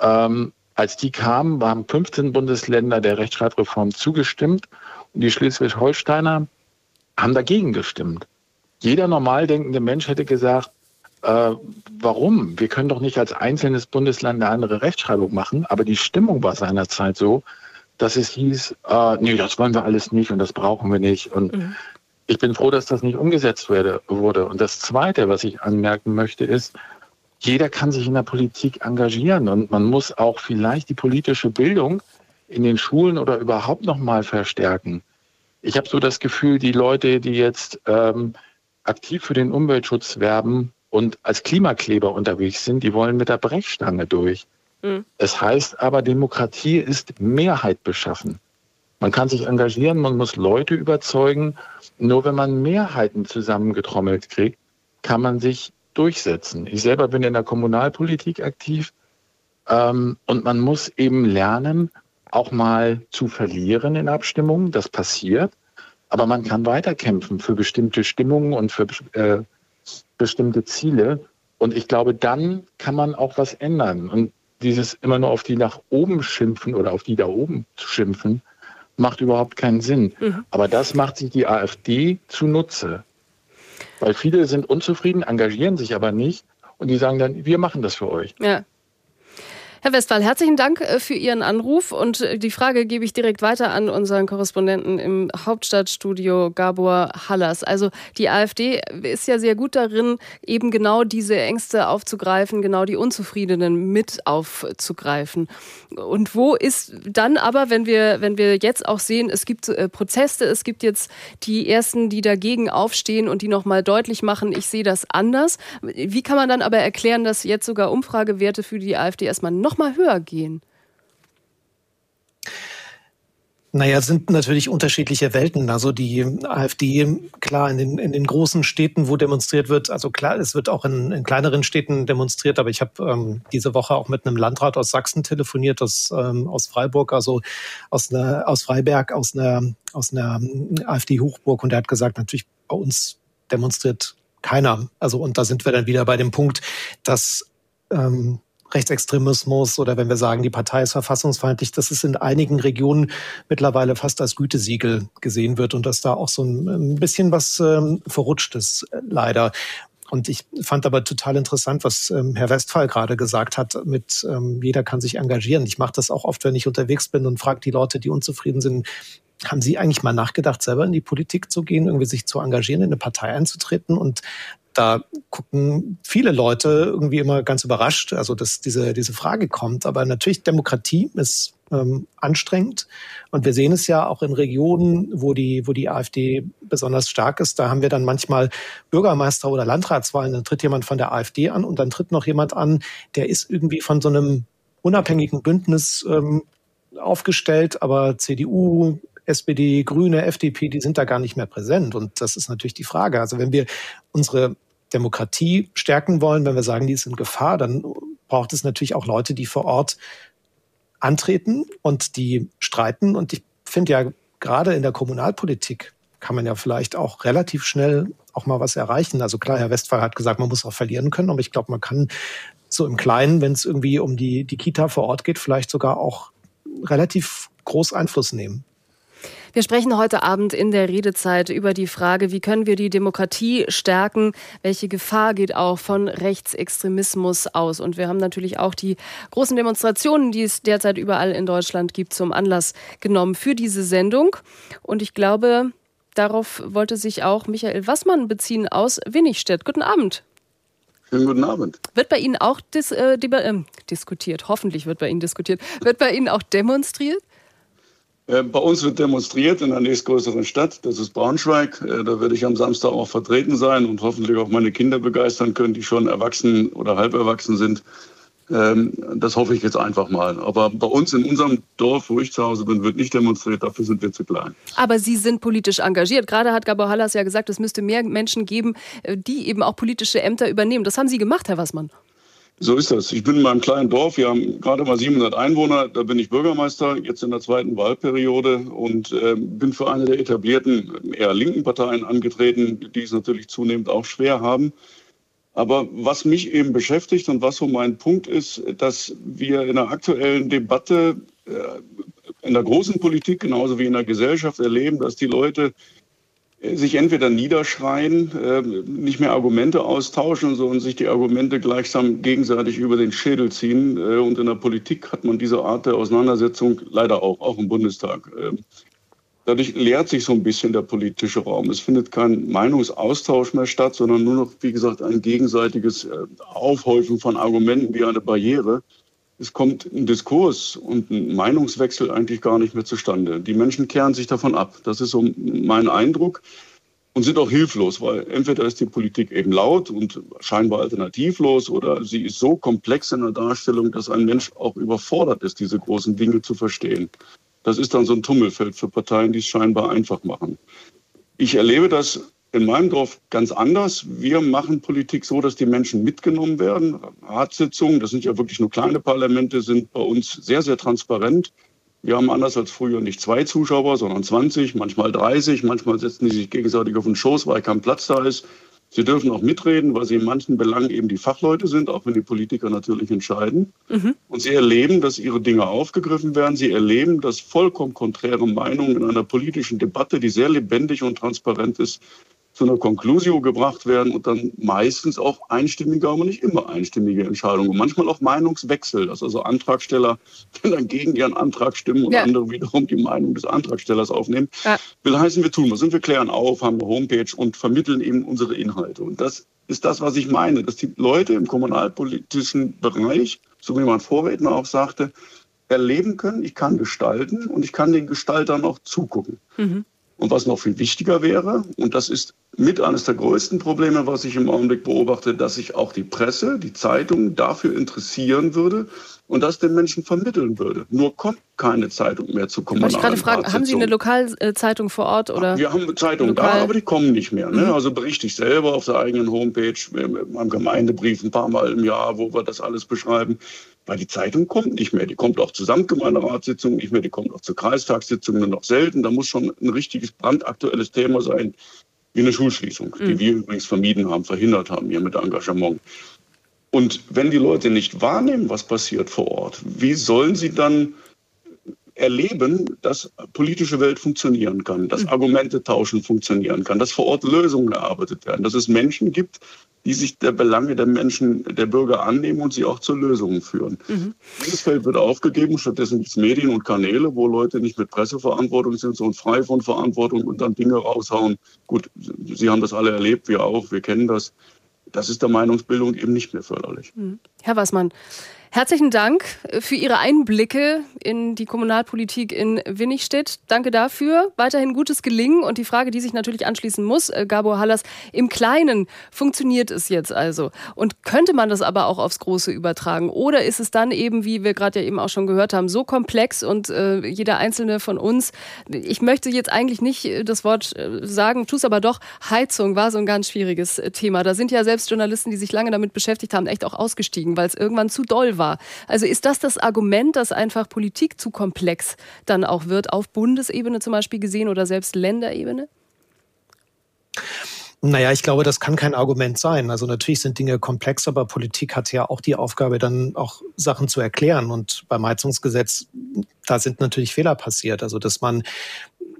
[0.00, 4.68] Ähm, als die kam, haben 15 Bundesländer der Rechtschreibreform zugestimmt
[5.12, 6.46] und die Schleswig-Holsteiner
[7.18, 8.26] haben dagegen gestimmt.
[8.82, 10.70] Jeder normal denkende Mensch hätte gesagt,
[11.22, 11.52] äh,
[11.98, 12.58] warum?
[12.58, 16.54] Wir können doch nicht als einzelnes Bundesland eine andere Rechtschreibung machen, aber die Stimmung war
[16.54, 17.42] seinerzeit so,
[17.98, 21.32] dass es hieß, äh, nee, das wollen wir alles nicht und das brauchen wir nicht.
[21.32, 21.76] Und mhm.
[22.26, 24.46] ich bin froh, dass das nicht umgesetzt werde, wurde.
[24.46, 26.74] Und das Zweite, was ich anmerken möchte, ist,
[27.40, 32.02] jeder kann sich in der Politik engagieren und man muss auch vielleicht die politische Bildung
[32.48, 35.02] in den Schulen oder überhaupt noch mal verstärken.
[35.62, 38.34] Ich habe so das Gefühl, die Leute, die jetzt ähm,
[38.84, 44.06] aktiv für den Umweltschutz werben und als Klimakleber unterwegs sind, die wollen mit der Brechstange
[44.06, 44.46] durch.
[44.82, 45.04] Mhm.
[45.18, 48.40] Es heißt aber, Demokratie ist Mehrheit beschaffen.
[48.98, 51.56] Man kann sich engagieren, man muss Leute überzeugen.
[51.98, 54.58] Nur wenn man Mehrheiten zusammengetrommelt kriegt,
[55.02, 56.66] kann man sich durchsetzen.
[56.66, 58.92] Ich selber bin in der Kommunalpolitik aktiv
[59.68, 61.90] ähm, und man muss eben lernen,
[62.30, 64.70] auch mal zu verlieren in Abstimmungen.
[64.70, 65.52] Das passiert.
[66.10, 69.42] Aber man kann weiterkämpfen für bestimmte Stimmungen und für äh,
[70.20, 71.24] bestimmte Ziele.
[71.58, 74.08] Und ich glaube, dann kann man auch was ändern.
[74.08, 77.88] Und dieses immer nur auf die nach oben schimpfen oder auf die da oben zu
[77.88, 78.42] schimpfen,
[78.96, 80.12] macht überhaupt keinen Sinn.
[80.20, 80.44] Mhm.
[80.50, 83.02] Aber das macht sich die AfD zunutze.
[83.98, 86.44] Weil viele sind unzufrieden, engagieren sich aber nicht
[86.76, 88.34] und die sagen dann, wir machen das für euch.
[88.40, 88.64] Ja.
[89.82, 93.40] Herr Westphal, herzlichen Dank äh, für Ihren Anruf und äh, die Frage gebe ich direkt
[93.40, 97.64] weiter an unseren Korrespondenten im Hauptstadtstudio Gabor Hallas.
[97.64, 102.96] Also die AfD ist ja sehr gut darin, eben genau diese Ängste aufzugreifen, genau die
[102.96, 105.48] Unzufriedenen mit aufzugreifen.
[105.96, 109.88] Und wo ist dann aber, wenn wir, wenn wir jetzt auch sehen, es gibt äh,
[109.88, 111.10] Proteste, es gibt jetzt
[111.44, 115.56] die ersten, die dagegen aufstehen und die nochmal deutlich machen, ich sehe das anders.
[115.80, 119.69] Wie kann man dann aber erklären, dass jetzt sogar Umfragewerte für die AfD erstmal noch
[119.70, 120.62] noch mal höher gehen?
[123.72, 125.70] Naja, es sind natürlich unterschiedliche Welten.
[125.70, 130.36] Also die AfD, klar, in den, in den großen Städten, wo demonstriert wird, also klar,
[130.40, 134.08] es wird auch in, in kleineren Städten demonstriert, aber ich habe ähm, diese Woche auch
[134.08, 137.42] mit einem Landrat aus Sachsen telefoniert, aus, ähm, aus Freiburg, also
[137.90, 139.62] aus, einer, aus Freiberg, aus einer,
[139.92, 140.40] aus einer
[140.86, 143.20] AfD-Hochburg und der hat gesagt, natürlich bei uns
[143.52, 144.88] demonstriert keiner.
[144.98, 146.60] Also und da sind wir dann wieder bei dem Punkt,
[147.04, 147.48] dass
[147.92, 148.40] ähm,
[148.72, 153.10] Rechtsextremismus oder wenn wir sagen, die Partei ist verfassungsfeindlich, dass es in einigen Regionen
[153.48, 158.02] mittlerweile fast als Gütesiegel gesehen wird und dass da auch so ein, bisschen was ähm,
[158.06, 159.52] verrutscht ist, äh, leider.
[160.10, 164.60] Und ich fand aber total interessant, was ähm, Herr Westphal gerade gesagt hat, mit ähm,
[164.62, 165.64] jeder kann sich engagieren.
[165.66, 168.60] Ich mache das auch oft, wenn ich unterwegs bin und frage die Leute, die unzufrieden
[168.60, 168.86] sind,
[169.44, 172.82] haben Sie eigentlich mal nachgedacht, selber in die Politik zu gehen, irgendwie sich zu engagieren,
[172.82, 173.96] in eine Partei einzutreten?
[173.96, 174.20] Und
[174.74, 179.86] da gucken viele Leute irgendwie immer ganz überrascht, also dass diese, diese Frage kommt.
[179.86, 182.86] Aber natürlich, Demokratie ist ähm, anstrengend.
[183.30, 187.40] Und wir sehen es ja auch in Regionen, wo die, wo die AfD besonders stark
[187.40, 187.58] ist.
[187.58, 188.50] Da haben wir dann manchmal
[188.90, 190.32] Bürgermeister- oder Landratswahlen.
[190.32, 192.82] Dann tritt jemand von der AfD an und dann tritt noch jemand an,
[193.14, 194.44] der ist irgendwie von so einem
[194.82, 196.42] unabhängigen Bündnis ähm,
[196.98, 198.98] aufgestellt, aber CDU,
[199.30, 201.94] SPD, Grüne, FDP, die sind da gar nicht mehr präsent.
[201.94, 203.20] Und das ist natürlich die Frage.
[203.20, 203.66] Also wenn wir
[204.12, 204.56] unsere
[204.92, 207.84] Demokratie stärken wollen, wenn wir sagen, die ist in Gefahr, dann
[208.28, 209.96] braucht es natürlich auch Leute, die vor Ort
[210.98, 213.16] antreten und die streiten.
[213.16, 214.04] Und ich finde ja,
[214.40, 219.22] gerade in der Kommunalpolitik kann man ja vielleicht auch relativ schnell auch mal was erreichen.
[219.22, 221.80] Also klar, Herr Westphal hat gesagt, man muss auch verlieren können, aber ich glaube, man
[221.80, 222.08] kann
[222.68, 225.96] so im Kleinen, wenn es irgendwie um die, die Kita vor Ort geht, vielleicht sogar
[225.96, 226.30] auch
[226.84, 228.64] relativ groß Einfluss nehmen.
[229.52, 233.64] Wir sprechen heute Abend in der Redezeit über die Frage, wie können wir die Demokratie
[233.66, 234.32] stärken?
[234.62, 237.80] Welche Gefahr geht auch von Rechtsextremismus aus?
[237.80, 238.96] Und wir haben natürlich auch die
[239.32, 244.36] großen Demonstrationen, die es derzeit überall in Deutschland gibt, zum Anlass genommen für diese Sendung.
[244.82, 245.72] Und ich glaube,
[246.14, 249.64] darauf wollte sich auch Michael Wassmann beziehen aus Winnigstedt.
[249.64, 250.22] Guten Abend.
[251.08, 251.80] Schönen guten Abend.
[251.94, 254.48] Wird bei Ihnen auch dis äh, äh, diskutiert?
[254.48, 255.60] Hoffentlich wird bei Ihnen diskutiert.
[255.82, 257.20] Wird bei Ihnen auch demonstriert?
[258.30, 261.82] Äh, bei uns wird demonstriert in der nächstgrößeren Stadt, das ist Braunschweig.
[261.82, 265.54] Äh, da werde ich am Samstag auch vertreten sein und hoffentlich auch meine Kinder begeistern
[265.54, 267.82] können, die schon erwachsen oder halb erwachsen sind.
[268.50, 270.38] Ähm, das hoffe ich jetzt einfach mal.
[270.40, 273.84] Aber bei uns in unserem Dorf, wo ich zu Hause bin, wird nicht demonstriert, dafür
[273.84, 274.54] sind wir zu klein.
[274.76, 276.26] Aber Sie sind politisch engagiert.
[276.26, 279.74] Gerade hat Gabor Hallas ja gesagt, es müsste mehr Menschen geben, äh, die eben auch
[279.74, 280.84] politische Ämter übernehmen.
[280.84, 281.90] Das haben Sie gemacht, Herr Wassmann.
[282.62, 283.10] So ist das.
[283.12, 284.18] Ich bin in meinem kleinen Dorf.
[284.18, 285.88] Wir haben gerade mal 700 Einwohner.
[285.88, 290.20] Da bin ich Bürgermeister, jetzt in der zweiten Wahlperiode und äh, bin für eine der
[290.20, 294.74] etablierten, eher linken Parteien angetreten, die es natürlich zunehmend auch schwer haben.
[295.54, 299.88] Aber was mich eben beschäftigt und was so mein Punkt ist, dass wir in der
[299.88, 305.26] aktuellen Debatte, äh, in der großen Politik genauso wie in der Gesellschaft erleben, dass die
[305.26, 305.72] Leute
[306.62, 312.96] sich entweder niederschreien, äh, nicht mehr Argumente austauschen und sich die Argumente gleichsam gegenseitig über
[312.96, 313.96] den Schädel ziehen.
[313.96, 317.68] Äh, und in der Politik hat man diese Art der Auseinandersetzung leider auch, auch im
[317.68, 318.30] Bundestag.
[318.38, 318.56] Äh,
[319.46, 321.70] dadurch leert sich so ein bisschen der politische Raum.
[321.70, 326.06] Es findet kein Meinungsaustausch mehr statt, sondern nur noch, wie gesagt, ein gegenseitiges
[326.52, 328.82] Aufhäufen von Argumenten wie eine Barriere
[329.40, 333.40] es kommt ein Diskurs und ein Meinungswechsel eigentlich gar nicht mehr zustande.
[333.40, 334.76] Die Menschen kehren sich davon ab.
[334.84, 336.42] Das ist so mein Eindruck
[337.14, 342.04] und sind auch hilflos, weil entweder ist die Politik eben laut und scheinbar alternativlos oder
[342.04, 346.14] sie ist so komplex in der Darstellung, dass ein Mensch auch überfordert ist, diese großen
[346.16, 347.08] Dinge zu verstehen.
[347.62, 350.58] Das ist dann so ein Tummelfeld für Parteien, die es scheinbar einfach machen.
[351.38, 354.04] Ich erlebe das in meinem Dorf ganz anders.
[354.08, 356.98] Wir machen Politik so, dass die Menschen mitgenommen werden.
[357.22, 361.52] Ratssitzungen, das sind ja wirklich nur kleine Parlamente, sind bei uns sehr, sehr transparent.
[362.02, 365.62] Wir haben anders als früher nicht zwei Zuschauer, sondern 20, manchmal 30.
[365.62, 368.46] Manchmal setzen die sich gegenseitig auf den Schoß, weil kein Platz da ist.
[368.92, 372.14] Sie dürfen auch mitreden, weil sie in manchen Belangen eben die Fachleute sind, auch wenn
[372.14, 373.72] die Politiker natürlich entscheiden.
[373.88, 374.16] Mhm.
[374.28, 376.56] Und sie erleben, dass ihre Dinge aufgegriffen werden.
[376.56, 381.78] Sie erleben, dass vollkommen konträre Meinungen in einer politischen Debatte, die sehr lebendig und transparent
[381.78, 382.02] ist,
[382.60, 387.70] zu einer Conclusio gebracht werden und dann meistens auch einstimmige, aber nicht immer einstimmige Entscheidungen.
[387.70, 390.18] Und manchmal auch Meinungswechsel, dass also Antragsteller
[390.62, 392.22] dann gegen ihren Antrag stimmen und ja.
[392.22, 394.50] andere wiederum die Meinung des Antragstellers aufnehmen.
[394.62, 394.76] Ja.
[395.04, 395.80] Will heißen, wir tun was.
[395.80, 399.04] Und wir klären auf, haben eine Homepage und vermitteln eben unsere Inhalte.
[399.04, 403.84] Und das ist das, was ich meine, dass die Leute im kommunalpolitischen Bereich, so wie
[403.84, 405.12] mein Vorredner auch sagte,
[405.70, 409.38] erleben können, ich kann gestalten und ich kann den Gestaltern auch zugucken.
[409.56, 409.86] Mhm.
[410.20, 414.24] Und was noch viel wichtiger wäre, und das ist mit eines der größten Probleme, was
[414.26, 418.86] ich im Augenblick beobachte, dass sich auch die Presse, die Zeitung dafür interessieren würde
[419.30, 420.86] und das den Menschen vermitteln würde.
[420.90, 424.90] Nur kommt keine Zeitung mehr zu kommunalen Wollte ich gerade fragen, haben Sie eine Lokalzeitung
[424.90, 425.30] vor Ort?
[425.30, 427.48] Oder Wir haben Zeitungen da, aber die kommen nicht mehr.
[427.48, 427.66] Ne?
[427.66, 427.72] Mhm.
[427.72, 431.84] Also berichte ich selber auf der eigenen Homepage, mit meinem Gemeindebrief ein paar Mal im
[431.84, 433.38] Jahr, wo wir das alles beschreiben.
[433.86, 435.06] Weil die Zeitung kommt nicht mehr.
[435.06, 439.04] Die kommt auch zu Samtgemeinderatssitzungen nicht mehr, die kommt auch zu Kreistagssitzungen nur noch selten.
[439.04, 441.54] Da muss schon ein richtiges brandaktuelles Thema sein,
[442.14, 443.06] wie eine Schulschließung, mhm.
[443.06, 445.80] die wir übrigens vermieden haben, verhindert haben hier mit Engagement.
[446.70, 450.94] Und wenn die Leute nicht wahrnehmen, was passiert vor Ort, wie sollen sie dann
[452.00, 455.08] erleben, dass politische Welt funktionieren kann, dass mhm.
[455.10, 459.40] Argumente tauschen funktionieren kann, dass vor Ort Lösungen erarbeitet werden, dass es Menschen gibt,
[459.84, 463.78] die sich der Belange der Menschen, der Bürger annehmen und sie auch zu Lösungen führen.
[463.88, 464.14] Mhm.
[464.44, 468.76] Dieses Feld wird aufgegeben, stattdessen gibt es Medien und Kanäle, wo Leute nicht mit Presseverantwortung
[468.76, 471.38] sind, sondern frei von Verantwortung und dann Dinge raushauen.
[471.66, 474.32] Gut, Sie haben das alle erlebt, wir auch, wir kennen das.
[474.92, 476.92] Das ist der Meinungsbildung eben nicht mehr förderlich.
[476.94, 477.18] Mhm.
[477.42, 477.92] Herr Wassmann,
[478.52, 479.24] Herzlichen Dank
[479.60, 483.38] für Ihre Einblicke in die Kommunalpolitik in Winnigstedt.
[483.46, 484.32] Danke dafür.
[484.36, 485.44] Weiterhin gutes Gelingen.
[485.44, 489.88] Und die Frage, die sich natürlich anschließen muss, äh, Gabor Hallas, im Kleinen funktioniert es
[489.88, 490.50] jetzt also?
[490.74, 493.08] Und könnte man das aber auch aufs Große übertragen?
[493.08, 495.84] Oder ist es dann eben, wie wir gerade ja eben auch schon gehört haben, so
[495.84, 498.32] komplex und äh, jeder einzelne von uns,
[498.68, 502.74] ich möchte jetzt eigentlich nicht äh, das Wort äh, sagen, tu es aber doch, Heizung
[502.74, 504.24] war so ein ganz schwieriges Thema.
[504.24, 507.46] Da sind ja selbst Journalisten, die sich lange damit beschäftigt haben, echt auch ausgestiegen, weil
[507.46, 508.58] es irgendwann zu doll war war.
[508.88, 513.78] Also ist das das Argument, dass einfach Politik zu komplex dann auch wird, auf Bundesebene
[513.78, 515.68] zum Beispiel gesehen oder selbst Länderebene?
[517.82, 519.70] Naja, ich glaube, das kann kein Argument sein.
[519.70, 523.88] Also natürlich sind Dinge komplex, aber Politik hat ja auch die Aufgabe, dann auch Sachen
[523.88, 524.50] zu erklären.
[524.50, 525.86] Und beim Heizungsgesetz,
[526.46, 527.82] da sind natürlich Fehler passiert.
[527.82, 528.42] Also dass man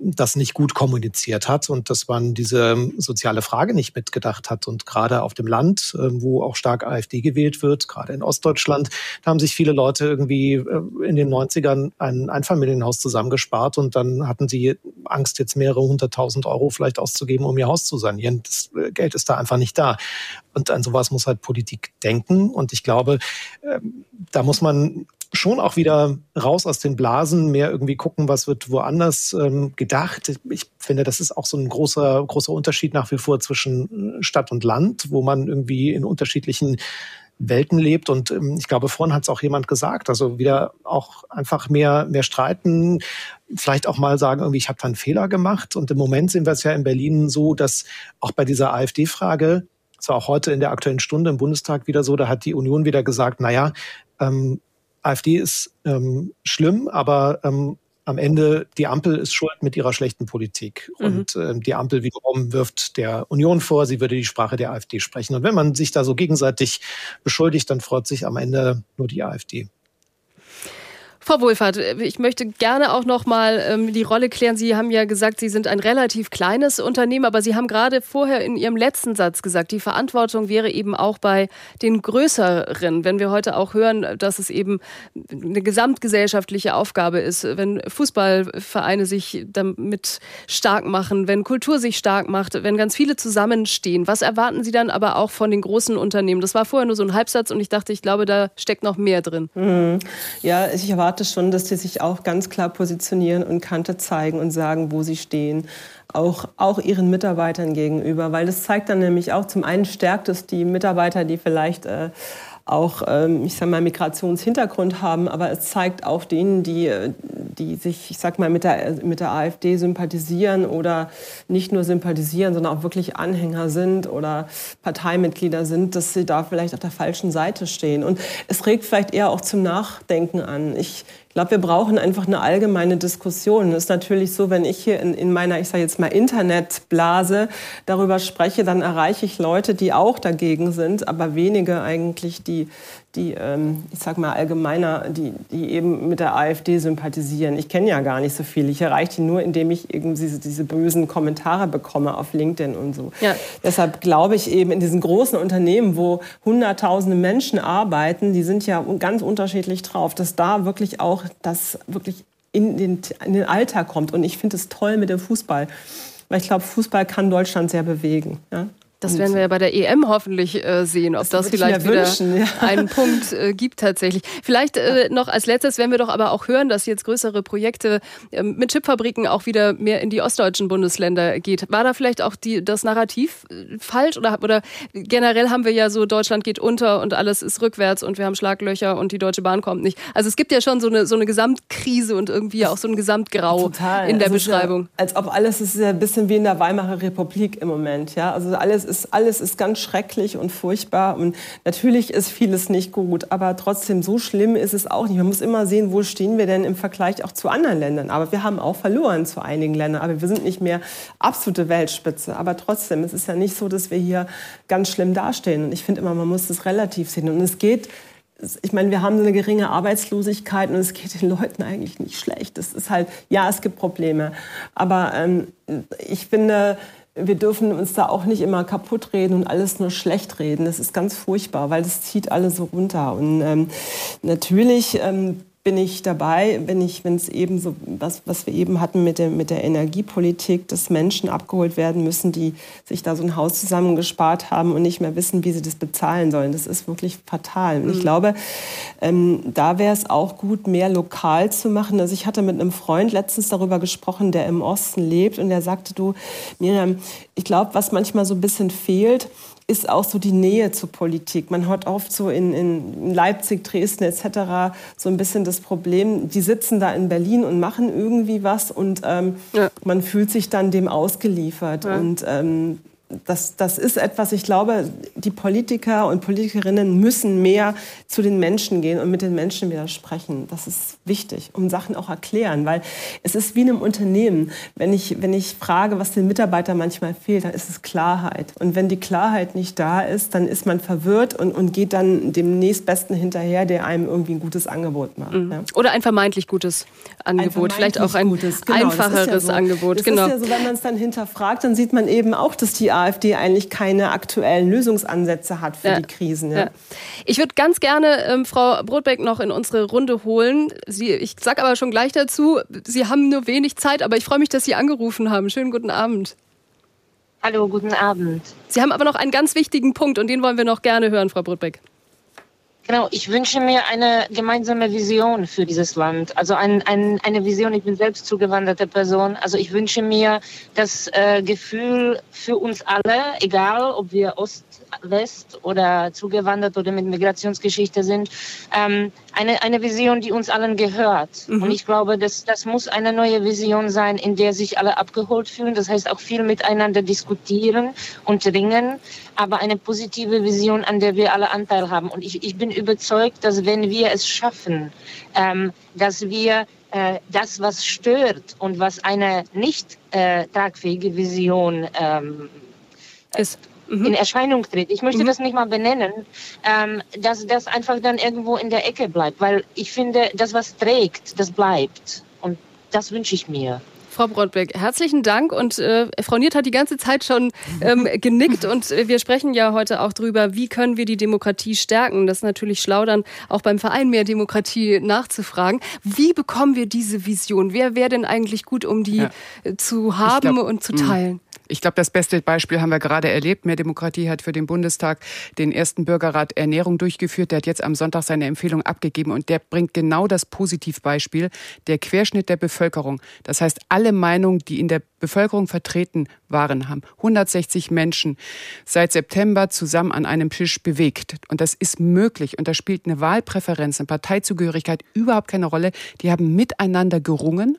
[0.03, 4.67] das nicht gut kommuniziert hat und dass man diese ähm, soziale Frage nicht mitgedacht hat.
[4.67, 8.89] Und gerade auf dem Land, ähm, wo auch stark AfD gewählt wird, gerade in Ostdeutschland,
[9.23, 14.27] da haben sich viele Leute irgendwie äh, in den 90ern ein Einfamilienhaus zusammengespart und dann
[14.27, 18.43] hatten sie Angst, jetzt mehrere hunderttausend Euro vielleicht auszugeben, um ihr Haus zu sanieren.
[18.43, 19.99] Das äh, Geld ist da einfach nicht da.
[20.55, 22.51] Und an sowas muss halt Politik denken.
[22.51, 23.19] Und ich glaube,
[23.63, 28.47] ähm, da muss man schon auch wieder raus aus den Blasen, mehr irgendwie gucken, was
[28.47, 30.33] wird woanders ähm, gedacht.
[30.51, 34.23] Ich finde, das ist auch so ein großer, großer Unterschied nach wie vor zwischen äh,
[34.23, 36.79] Stadt und Land, wo man irgendwie in unterschiedlichen
[37.39, 38.11] Welten lebt.
[38.11, 42.07] Und ähm, ich glaube, vorhin hat es auch jemand gesagt, also wieder auch einfach mehr,
[42.07, 42.99] mehr streiten,
[43.55, 45.77] vielleicht auch mal sagen, irgendwie, ich habe da einen Fehler gemacht.
[45.77, 47.85] Und im Moment sehen wir es ja in Berlin so, dass
[48.19, 49.67] auch bei dieser AfD-Frage,
[49.99, 52.55] es war auch heute in der aktuellen Stunde im Bundestag wieder so, da hat die
[52.55, 53.73] Union wieder gesagt, naja,
[54.19, 54.61] ähm,
[55.03, 60.27] AfD ist ähm, schlimm, aber ähm, am Ende die Ampel ist schuld mit ihrer schlechten
[60.27, 60.91] Politik.
[60.99, 61.07] Mhm.
[61.07, 65.01] Und ähm, die Ampel wiederum wirft der Union vor, sie würde die Sprache der AfD
[65.01, 65.35] sprechen.
[65.35, 66.81] Und wenn man sich da so gegenseitig
[67.25, 69.69] beschuldigt, dann freut sich am Ende nur die AfD.
[71.23, 74.57] Frau Wohlfahrt, ich möchte gerne auch noch mal ähm, die Rolle klären.
[74.57, 78.41] Sie haben ja gesagt, Sie sind ein relativ kleines Unternehmen, aber Sie haben gerade vorher
[78.41, 81.49] in Ihrem letzten Satz gesagt, die Verantwortung wäre eben auch bei
[81.83, 83.05] den Größeren.
[83.05, 84.81] Wenn wir heute auch hören, dass es eben
[85.31, 92.63] eine gesamtgesellschaftliche Aufgabe ist, wenn Fußballvereine sich damit stark machen, wenn Kultur sich stark macht,
[92.63, 94.07] wenn ganz viele zusammenstehen.
[94.07, 96.41] Was erwarten Sie dann aber auch von den großen Unternehmen?
[96.41, 98.97] Das war vorher nur so ein Halbsatz und ich dachte, ich glaube, da steckt noch
[98.97, 99.51] mehr drin.
[99.55, 99.99] Mhm.
[100.41, 104.39] Ja, ich erwarte erwarte schon, dass die sich auch ganz klar positionieren und Kante zeigen
[104.39, 105.67] und sagen, wo sie stehen.
[106.13, 110.47] Auch, auch ihren Mitarbeitern gegenüber, weil das zeigt dann nämlich auch, zum einen stärkt es
[110.47, 112.11] die Mitarbeiter, die vielleicht äh,
[112.65, 117.13] auch, ähm, ich sag mal, Migrationshintergrund haben, aber es zeigt auch denen, die, äh,
[117.59, 121.11] die sich, ich sag mal, mit der, mit der AfD sympathisieren oder
[121.49, 124.49] nicht nur sympathisieren, sondern auch wirklich Anhänger sind oder
[124.83, 128.05] Parteimitglieder sind, dass sie da vielleicht auf der falschen Seite stehen.
[128.05, 130.77] Und es regt vielleicht eher auch zum Nachdenken an.
[130.77, 133.71] Ich ich glaube, wir brauchen einfach eine allgemeine Diskussion.
[133.71, 137.49] Es ist natürlich so, wenn ich hier in, in meiner, ich sage jetzt mal, Internetblase
[137.87, 142.67] darüber spreche, dann erreiche ich Leute, die auch dagegen sind, aber wenige eigentlich, die
[143.17, 147.57] die, ähm, ich sag mal allgemeiner, die, die eben mit der AfD sympathisieren.
[147.57, 148.69] Ich kenne ja gar nicht so viel.
[148.69, 152.95] Ich erreiche die nur, indem ich irgendwie diese, diese bösen Kommentare bekomme auf LinkedIn und
[152.95, 153.11] so.
[153.21, 153.35] Ja.
[153.65, 158.85] Deshalb glaube ich eben in diesen großen Unternehmen, wo hunderttausende Menschen arbeiten, die sind ja
[159.01, 164.13] ganz unterschiedlich drauf, dass da wirklich auch das wirklich in den, in den Alltag kommt.
[164.13, 165.69] Und ich finde es toll mit dem Fußball.
[166.29, 168.39] Weil ich glaube, Fußball kann Deutschland sehr bewegen.
[168.53, 168.69] Ja?
[169.01, 172.07] Das werden wir ja bei der EM hoffentlich äh, sehen, ob das, das vielleicht wieder
[172.07, 172.45] wünschen, ja.
[172.61, 174.23] einen Punkt äh, gibt tatsächlich.
[174.43, 178.01] Vielleicht äh, noch als letztes werden wir doch aber auch hören, dass jetzt größere Projekte
[178.31, 181.65] ähm, mit Chipfabriken auch wieder mehr in die ostdeutschen Bundesländer geht.
[181.71, 184.61] War da vielleicht auch die, das Narrativ äh, falsch oder, oder
[184.93, 188.35] generell haben wir ja so, Deutschland geht unter und alles ist rückwärts und wir haben
[188.35, 189.97] Schlaglöcher und die Deutsche Bahn kommt nicht.
[190.13, 192.97] Also es gibt ja schon so eine, so eine Gesamtkrise und irgendwie auch so ein
[192.97, 194.11] Gesamtgrau Total.
[194.11, 194.83] in der Beschreibung.
[194.83, 198.15] Ja, als ob alles ist ja ein bisschen wie in der Weimarer Republik im Moment.
[198.15, 198.35] Ja?
[198.35, 201.17] Also alles ist, alles ist ganz schrecklich und furchtbar.
[201.17, 205.17] Und natürlich ist vieles nicht gut, aber trotzdem so schlimm ist es auch nicht.
[205.17, 208.11] Man muss immer sehen, wo stehen wir denn im Vergleich auch zu anderen Ländern.
[208.11, 210.03] Aber wir haben auch verloren zu einigen Ländern.
[210.03, 210.81] Aber wir sind nicht mehr
[211.19, 212.37] absolute Weltspitze.
[212.37, 214.27] Aber trotzdem, es ist ja nicht so, dass wir hier
[214.69, 215.65] ganz schlimm dastehen.
[215.65, 217.31] Und ich finde immer, man muss das relativ sehen.
[217.31, 217.89] Und es geht
[218.63, 222.59] ich meine, wir haben eine geringe Arbeitslosigkeit und es geht den Leuten eigentlich nicht schlecht.
[222.59, 224.33] Das ist halt, ja, es gibt Probleme.
[224.75, 225.49] Aber ähm,
[225.99, 226.79] ich finde,
[227.15, 230.65] wir dürfen uns da auch nicht immer kaputt reden und alles nur schlecht reden.
[230.65, 233.15] Das ist ganz furchtbar, weil das zieht alle so runter.
[233.15, 233.69] Und ähm,
[234.23, 238.81] natürlich ähm, bin ich dabei, wenn ich, wenn es eben so, was, was wir eben
[238.81, 242.55] hatten mit der, mit der Energiepolitik, dass Menschen abgeholt werden müssen, die
[242.87, 246.31] sich da so ein Haus zusammengespart haben und nicht mehr wissen, wie sie das bezahlen
[246.31, 246.53] sollen.
[246.53, 247.77] Das ist wirklich fatal.
[247.77, 247.93] Und mhm.
[247.93, 248.35] ich glaube,
[249.03, 252.01] ähm, da wäre es auch gut, mehr lokal zu machen.
[252.01, 255.61] Also ich hatte mit einem Freund letztens darüber gesprochen, der im Osten lebt und der
[255.61, 256.15] sagte, du,
[256.59, 257.01] Miriam,
[257.35, 259.29] ich glaube, was manchmal so ein bisschen fehlt,
[259.71, 261.51] ist auch so die Nähe zur Politik.
[261.51, 264.75] Man hört oft so in, in Leipzig, Dresden etc.
[264.97, 269.03] so ein bisschen das Problem, die sitzen da in Berlin und machen irgendwie was und
[269.05, 269.71] ähm, ja.
[269.85, 271.85] man fühlt sich dann dem ausgeliefert.
[271.85, 271.97] Ja.
[271.97, 272.81] Und ähm,
[273.27, 277.75] das, das ist etwas, ich glaube, die Politiker und Politikerinnen müssen mehr
[278.07, 280.47] zu den Menschen gehen und mit den Menschen wieder sprechen.
[280.49, 282.83] Das ist wichtig, um Sachen auch erklären, weil
[283.23, 284.53] es ist wie in einem Unternehmen.
[284.77, 288.53] Wenn ich, wenn ich frage, was den Mitarbeitern manchmal fehlt, dann ist es Klarheit.
[288.61, 292.33] Und wenn die Klarheit nicht da ist, dann ist man verwirrt und, und geht dann
[292.33, 295.33] dem nächstbesten hinterher, der einem irgendwie ein gutes Angebot macht.
[295.33, 295.53] Mhm.
[295.53, 295.63] Ja.
[295.75, 296.87] Oder ein vermeintlich gutes
[297.25, 299.53] Angebot, vielleicht auch ein gutes, genau, einfacheres ja so.
[299.53, 299.99] Angebot.
[299.99, 300.27] Das genau.
[300.27, 302.93] ist ja so, wenn man es dann hinterfragt, dann sieht man eben auch, dass die
[303.01, 306.01] AfD eigentlich keine aktuellen Lösungsansätze hat für ja.
[306.01, 306.53] die Krisen.
[306.53, 306.71] Ja.
[307.25, 310.69] Ich würde ganz gerne ähm, Frau Brotbeck noch in unsere Runde holen.
[310.87, 314.39] Sie, ich sage aber schon gleich dazu, Sie haben nur wenig Zeit, aber ich freue
[314.39, 315.51] mich, dass Sie angerufen haben.
[315.51, 316.37] Schönen guten Abend.
[317.43, 318.43] Hallo, guten Abend.
[318.69, 321.31] Sie haben aber noch einen ganz wichtigen Punkt und den wollen wir noch gerne hören,
[321.31, 321.81] Frau Brotbeck.
[322.91, 326.37] Genau, ich wünsche mir eine gemeinsame Vision für dieses Land.
[326.37, 329.37] Also ein, ein, eine Vision, ich bin selbst zugewanderte Person.
[329.37, 330.41] Also ich wünsche mir
[330.75, 334.65] das äh, Gefühl für uns alle, egal ob wir Ost,
[335.03, 338.29] West oder zugewandert oder mit Migrationsgeschichte sind,
[338.77, 341.49] ähm, eine, eine Vision, die uns allen gehört.
[341.49, 341.63] Mhm.
[341.63, 345.49] Und ich glaube, das, das muss eine neue Vision sein, in der sich alle abgeholt
[345.49, 345.75] fühlen.
[345.75, 347.91] Das heißt auch viel miteinander diskutieren
[348.25, 348.99] und ringen,
[349.37, 352.09] aber eine positive Vision, an der wir alle Anteil haben.
[352.09, 354.93] Und ich, ich bin überzeugt, dass wenn wir es schaffen,
[355.35, 362.51] ähm, dass wir äh, das, was stört und was eine nicht äh, tragfähige Vision ähm,
[363.37, 363.59] ist
[363.91, 364.07] mhm.
[364.07, 365.27] in Erscheinung tritt, ich möchte mhm.
[365.27, 366.13] das nicht mal benennen,
[366.65, 369.41] ähm, dass das einfach dann irgendwo in der Ecke bleibt.
[369.41, 372.23] Weil ich finde, das, was trägt, das bleibt.
[372.41, 372.59] Und
[372.91, 373.81] das wünsche ich mir.
[374.11, 375.53] Frau Brondbeck, herzlichen Dank.
[375.53, 378.65] Und äh, Frau Niert hat die ganze Zeit schon ähm, genickt.
[378.65, 382.27] Und äh, wir sprechen ja heute auch darüber, wie können wir die Demokratie stärken.
[382.27, 385.81] Das ist natürlich schlau, dann auch beim Verein mehr Demokratie nachzufragen.
[386.03, 387.73] Wie bekommen wir diese Vision?
[387.73, 389.31] Wer wäre denn eigentlich gut, um die ja.
[389.63, 391.41] Äh, zu haben glaub, und zu teilen?
[391.71, 393.65] Ich glaube, das beste Beispiel haben wir gerade erlebt.
[393.65, 395.21] Mehr Demokratie hat für den Bundestag
[395.57, 397.53] den ersten Bürgerrat Ernährung durchgeführt.
[397.53, 401.49] Der hat jetzt am Sonntag seine Empfehlung abgegeben und der bringt genau das Positivbeispiel,
[401.87, 403.23] der Querschnitt der Bevölkerung.
[403.45, 408.37] Das heißt, alle Meinungen, die in der Bevölkerung vertreten waren, haben 160 Menschen
[408.85, 411.37] seit September zusammen an einem Tisch bewegt.
[411.49, 412.59] Und das ist möglich.
[412.59, 415.93] Und da spielt eine Wahlpräferenz, eine Parteizugehörigkeit überhaupt keine Rolle.
[416.23, 417.79] Die haben miteinander gerungen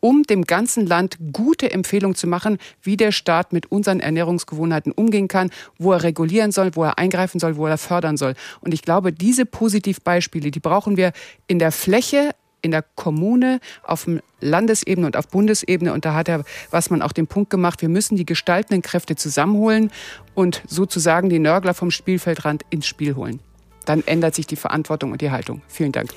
[0.00, 5.28] um dem ganzen Land gute Empfehlungen zu machen, wie der Staat mit unseren Ernährungsgewohnheiten umgehen
[5.28, 8.34] kann, wo er regulieren soll, wo er eingreifen soll, wo er fördern soll.
[8.60, 11.12] Und ich glaube, diese Positivbeispiele, die brauchen wir
[11.46, 12.30] in der Fläche,
[12.60, 15.92] in der Kommune, auf dem Landesebene und auf Bundesebene.
[15.92, 19.16] Und da hat er, was man auch den Punkt gemacht, wir müssen die gestaltenden Kräfte
[19.16, 19.90] zusammenholen
[20.34, 23.40] und sozusagen die Nörgler vom Spielfeldrand ins Spiel holen.
[23.84, 25.62] Dann ändert sich die Verantwortung und die Haltung.
[25.68, 26.10] Vielen Dank.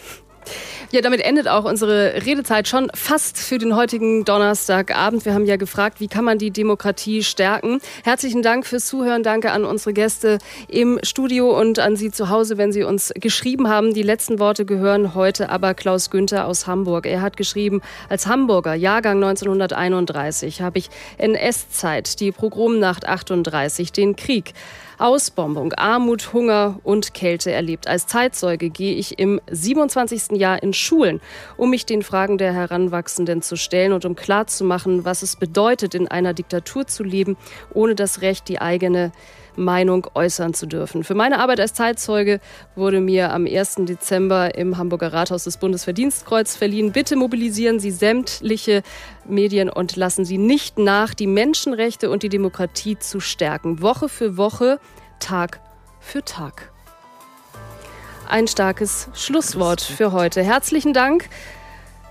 [0.92, 5.24] Ja, damit endet auch unsere Redezeit schon fast für den heutigen Donnerstagabend.
[5.24, 7.80] Wir haben ja gefragt, wie kann man die Demokratie stärken.
[8.04, 9.24] Herzlichen Dank fürs Zuhören.
[9.24, 13.70] Danke an unsere Gäste im Studio und an Sie zu Hause, wenn Sie uns geschrieben
[13.70, 13.94] haben.
[13.94, 17.06] Die letzten Worte gehören heute aber Klaus Günther aus Hamburg.
[17.06, 24.54] Er hat geschrieben, als Hamburger, Jahrgang 1931, habe ich NS-Zeit, die Progromnacht 38, den Krieg
[25.02, 27.88] Ausbombung, Armut, Hunger und Kälte erlebt.
[27.88, 30.38] Als Zeitzeuge gehe ich im 27.
[30.38, 31.20] Jahr in Schulen,
[31.58, 36.08] um mich den Fragen der Heranwachsenden zu stellen und um klarzumachen, was es bedeutet, in
[36.08, 37.36] einer Diktatur zu leben,
[37.74, 39.12] ohne das Recht, die eigene
[39.56, 41.04] Meinung äußern zu dürfen.
[41.04, 42.40] Für meine Arbeit als Zeitzeuge
[42.76, 43.76] wurde mir am 1.
[43.82, 46.92] Dezember im Hamburger Rathaus das Bundesverdienstkreuz verliehen.
[46.92, 48.84] Bitte mobilisieren Sie sämtliche
[49.26, 53.82] Medien und lassen Sie nicht nach, die Menschenrechte und die Demokratie zu stärken.
[53.82, 54.80] Woche für Woche,
[55.20, 55.60] Tag
[56.00, 56.72] für Tag.
[58.28, 60.42] Ein starkes Schlusswort für heute.
[60.42, 61.30] Herzlichen Dank.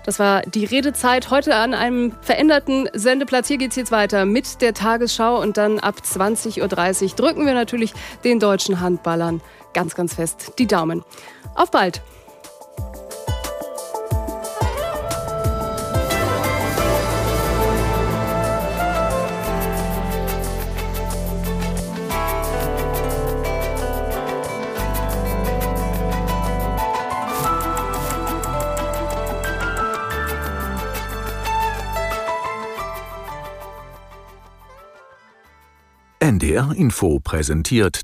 [0.03, 3.47] Das war die Redezeit heute an einem veränderten Sendeplatz.
[3.47, 7.53] Hier geht es jetzt weiter mit der Tagesschau und dann ab 20.30 Uhr drücken wir
[7.53, 7.93] natürlich
[8.23, 9.41] den deutschen Handballern
[9.73, 11.03] ganz, ganz fest die Daumen.
[11.55, 12.01] Auf bald!
[36.31, 37.97] NDR Info präsentiert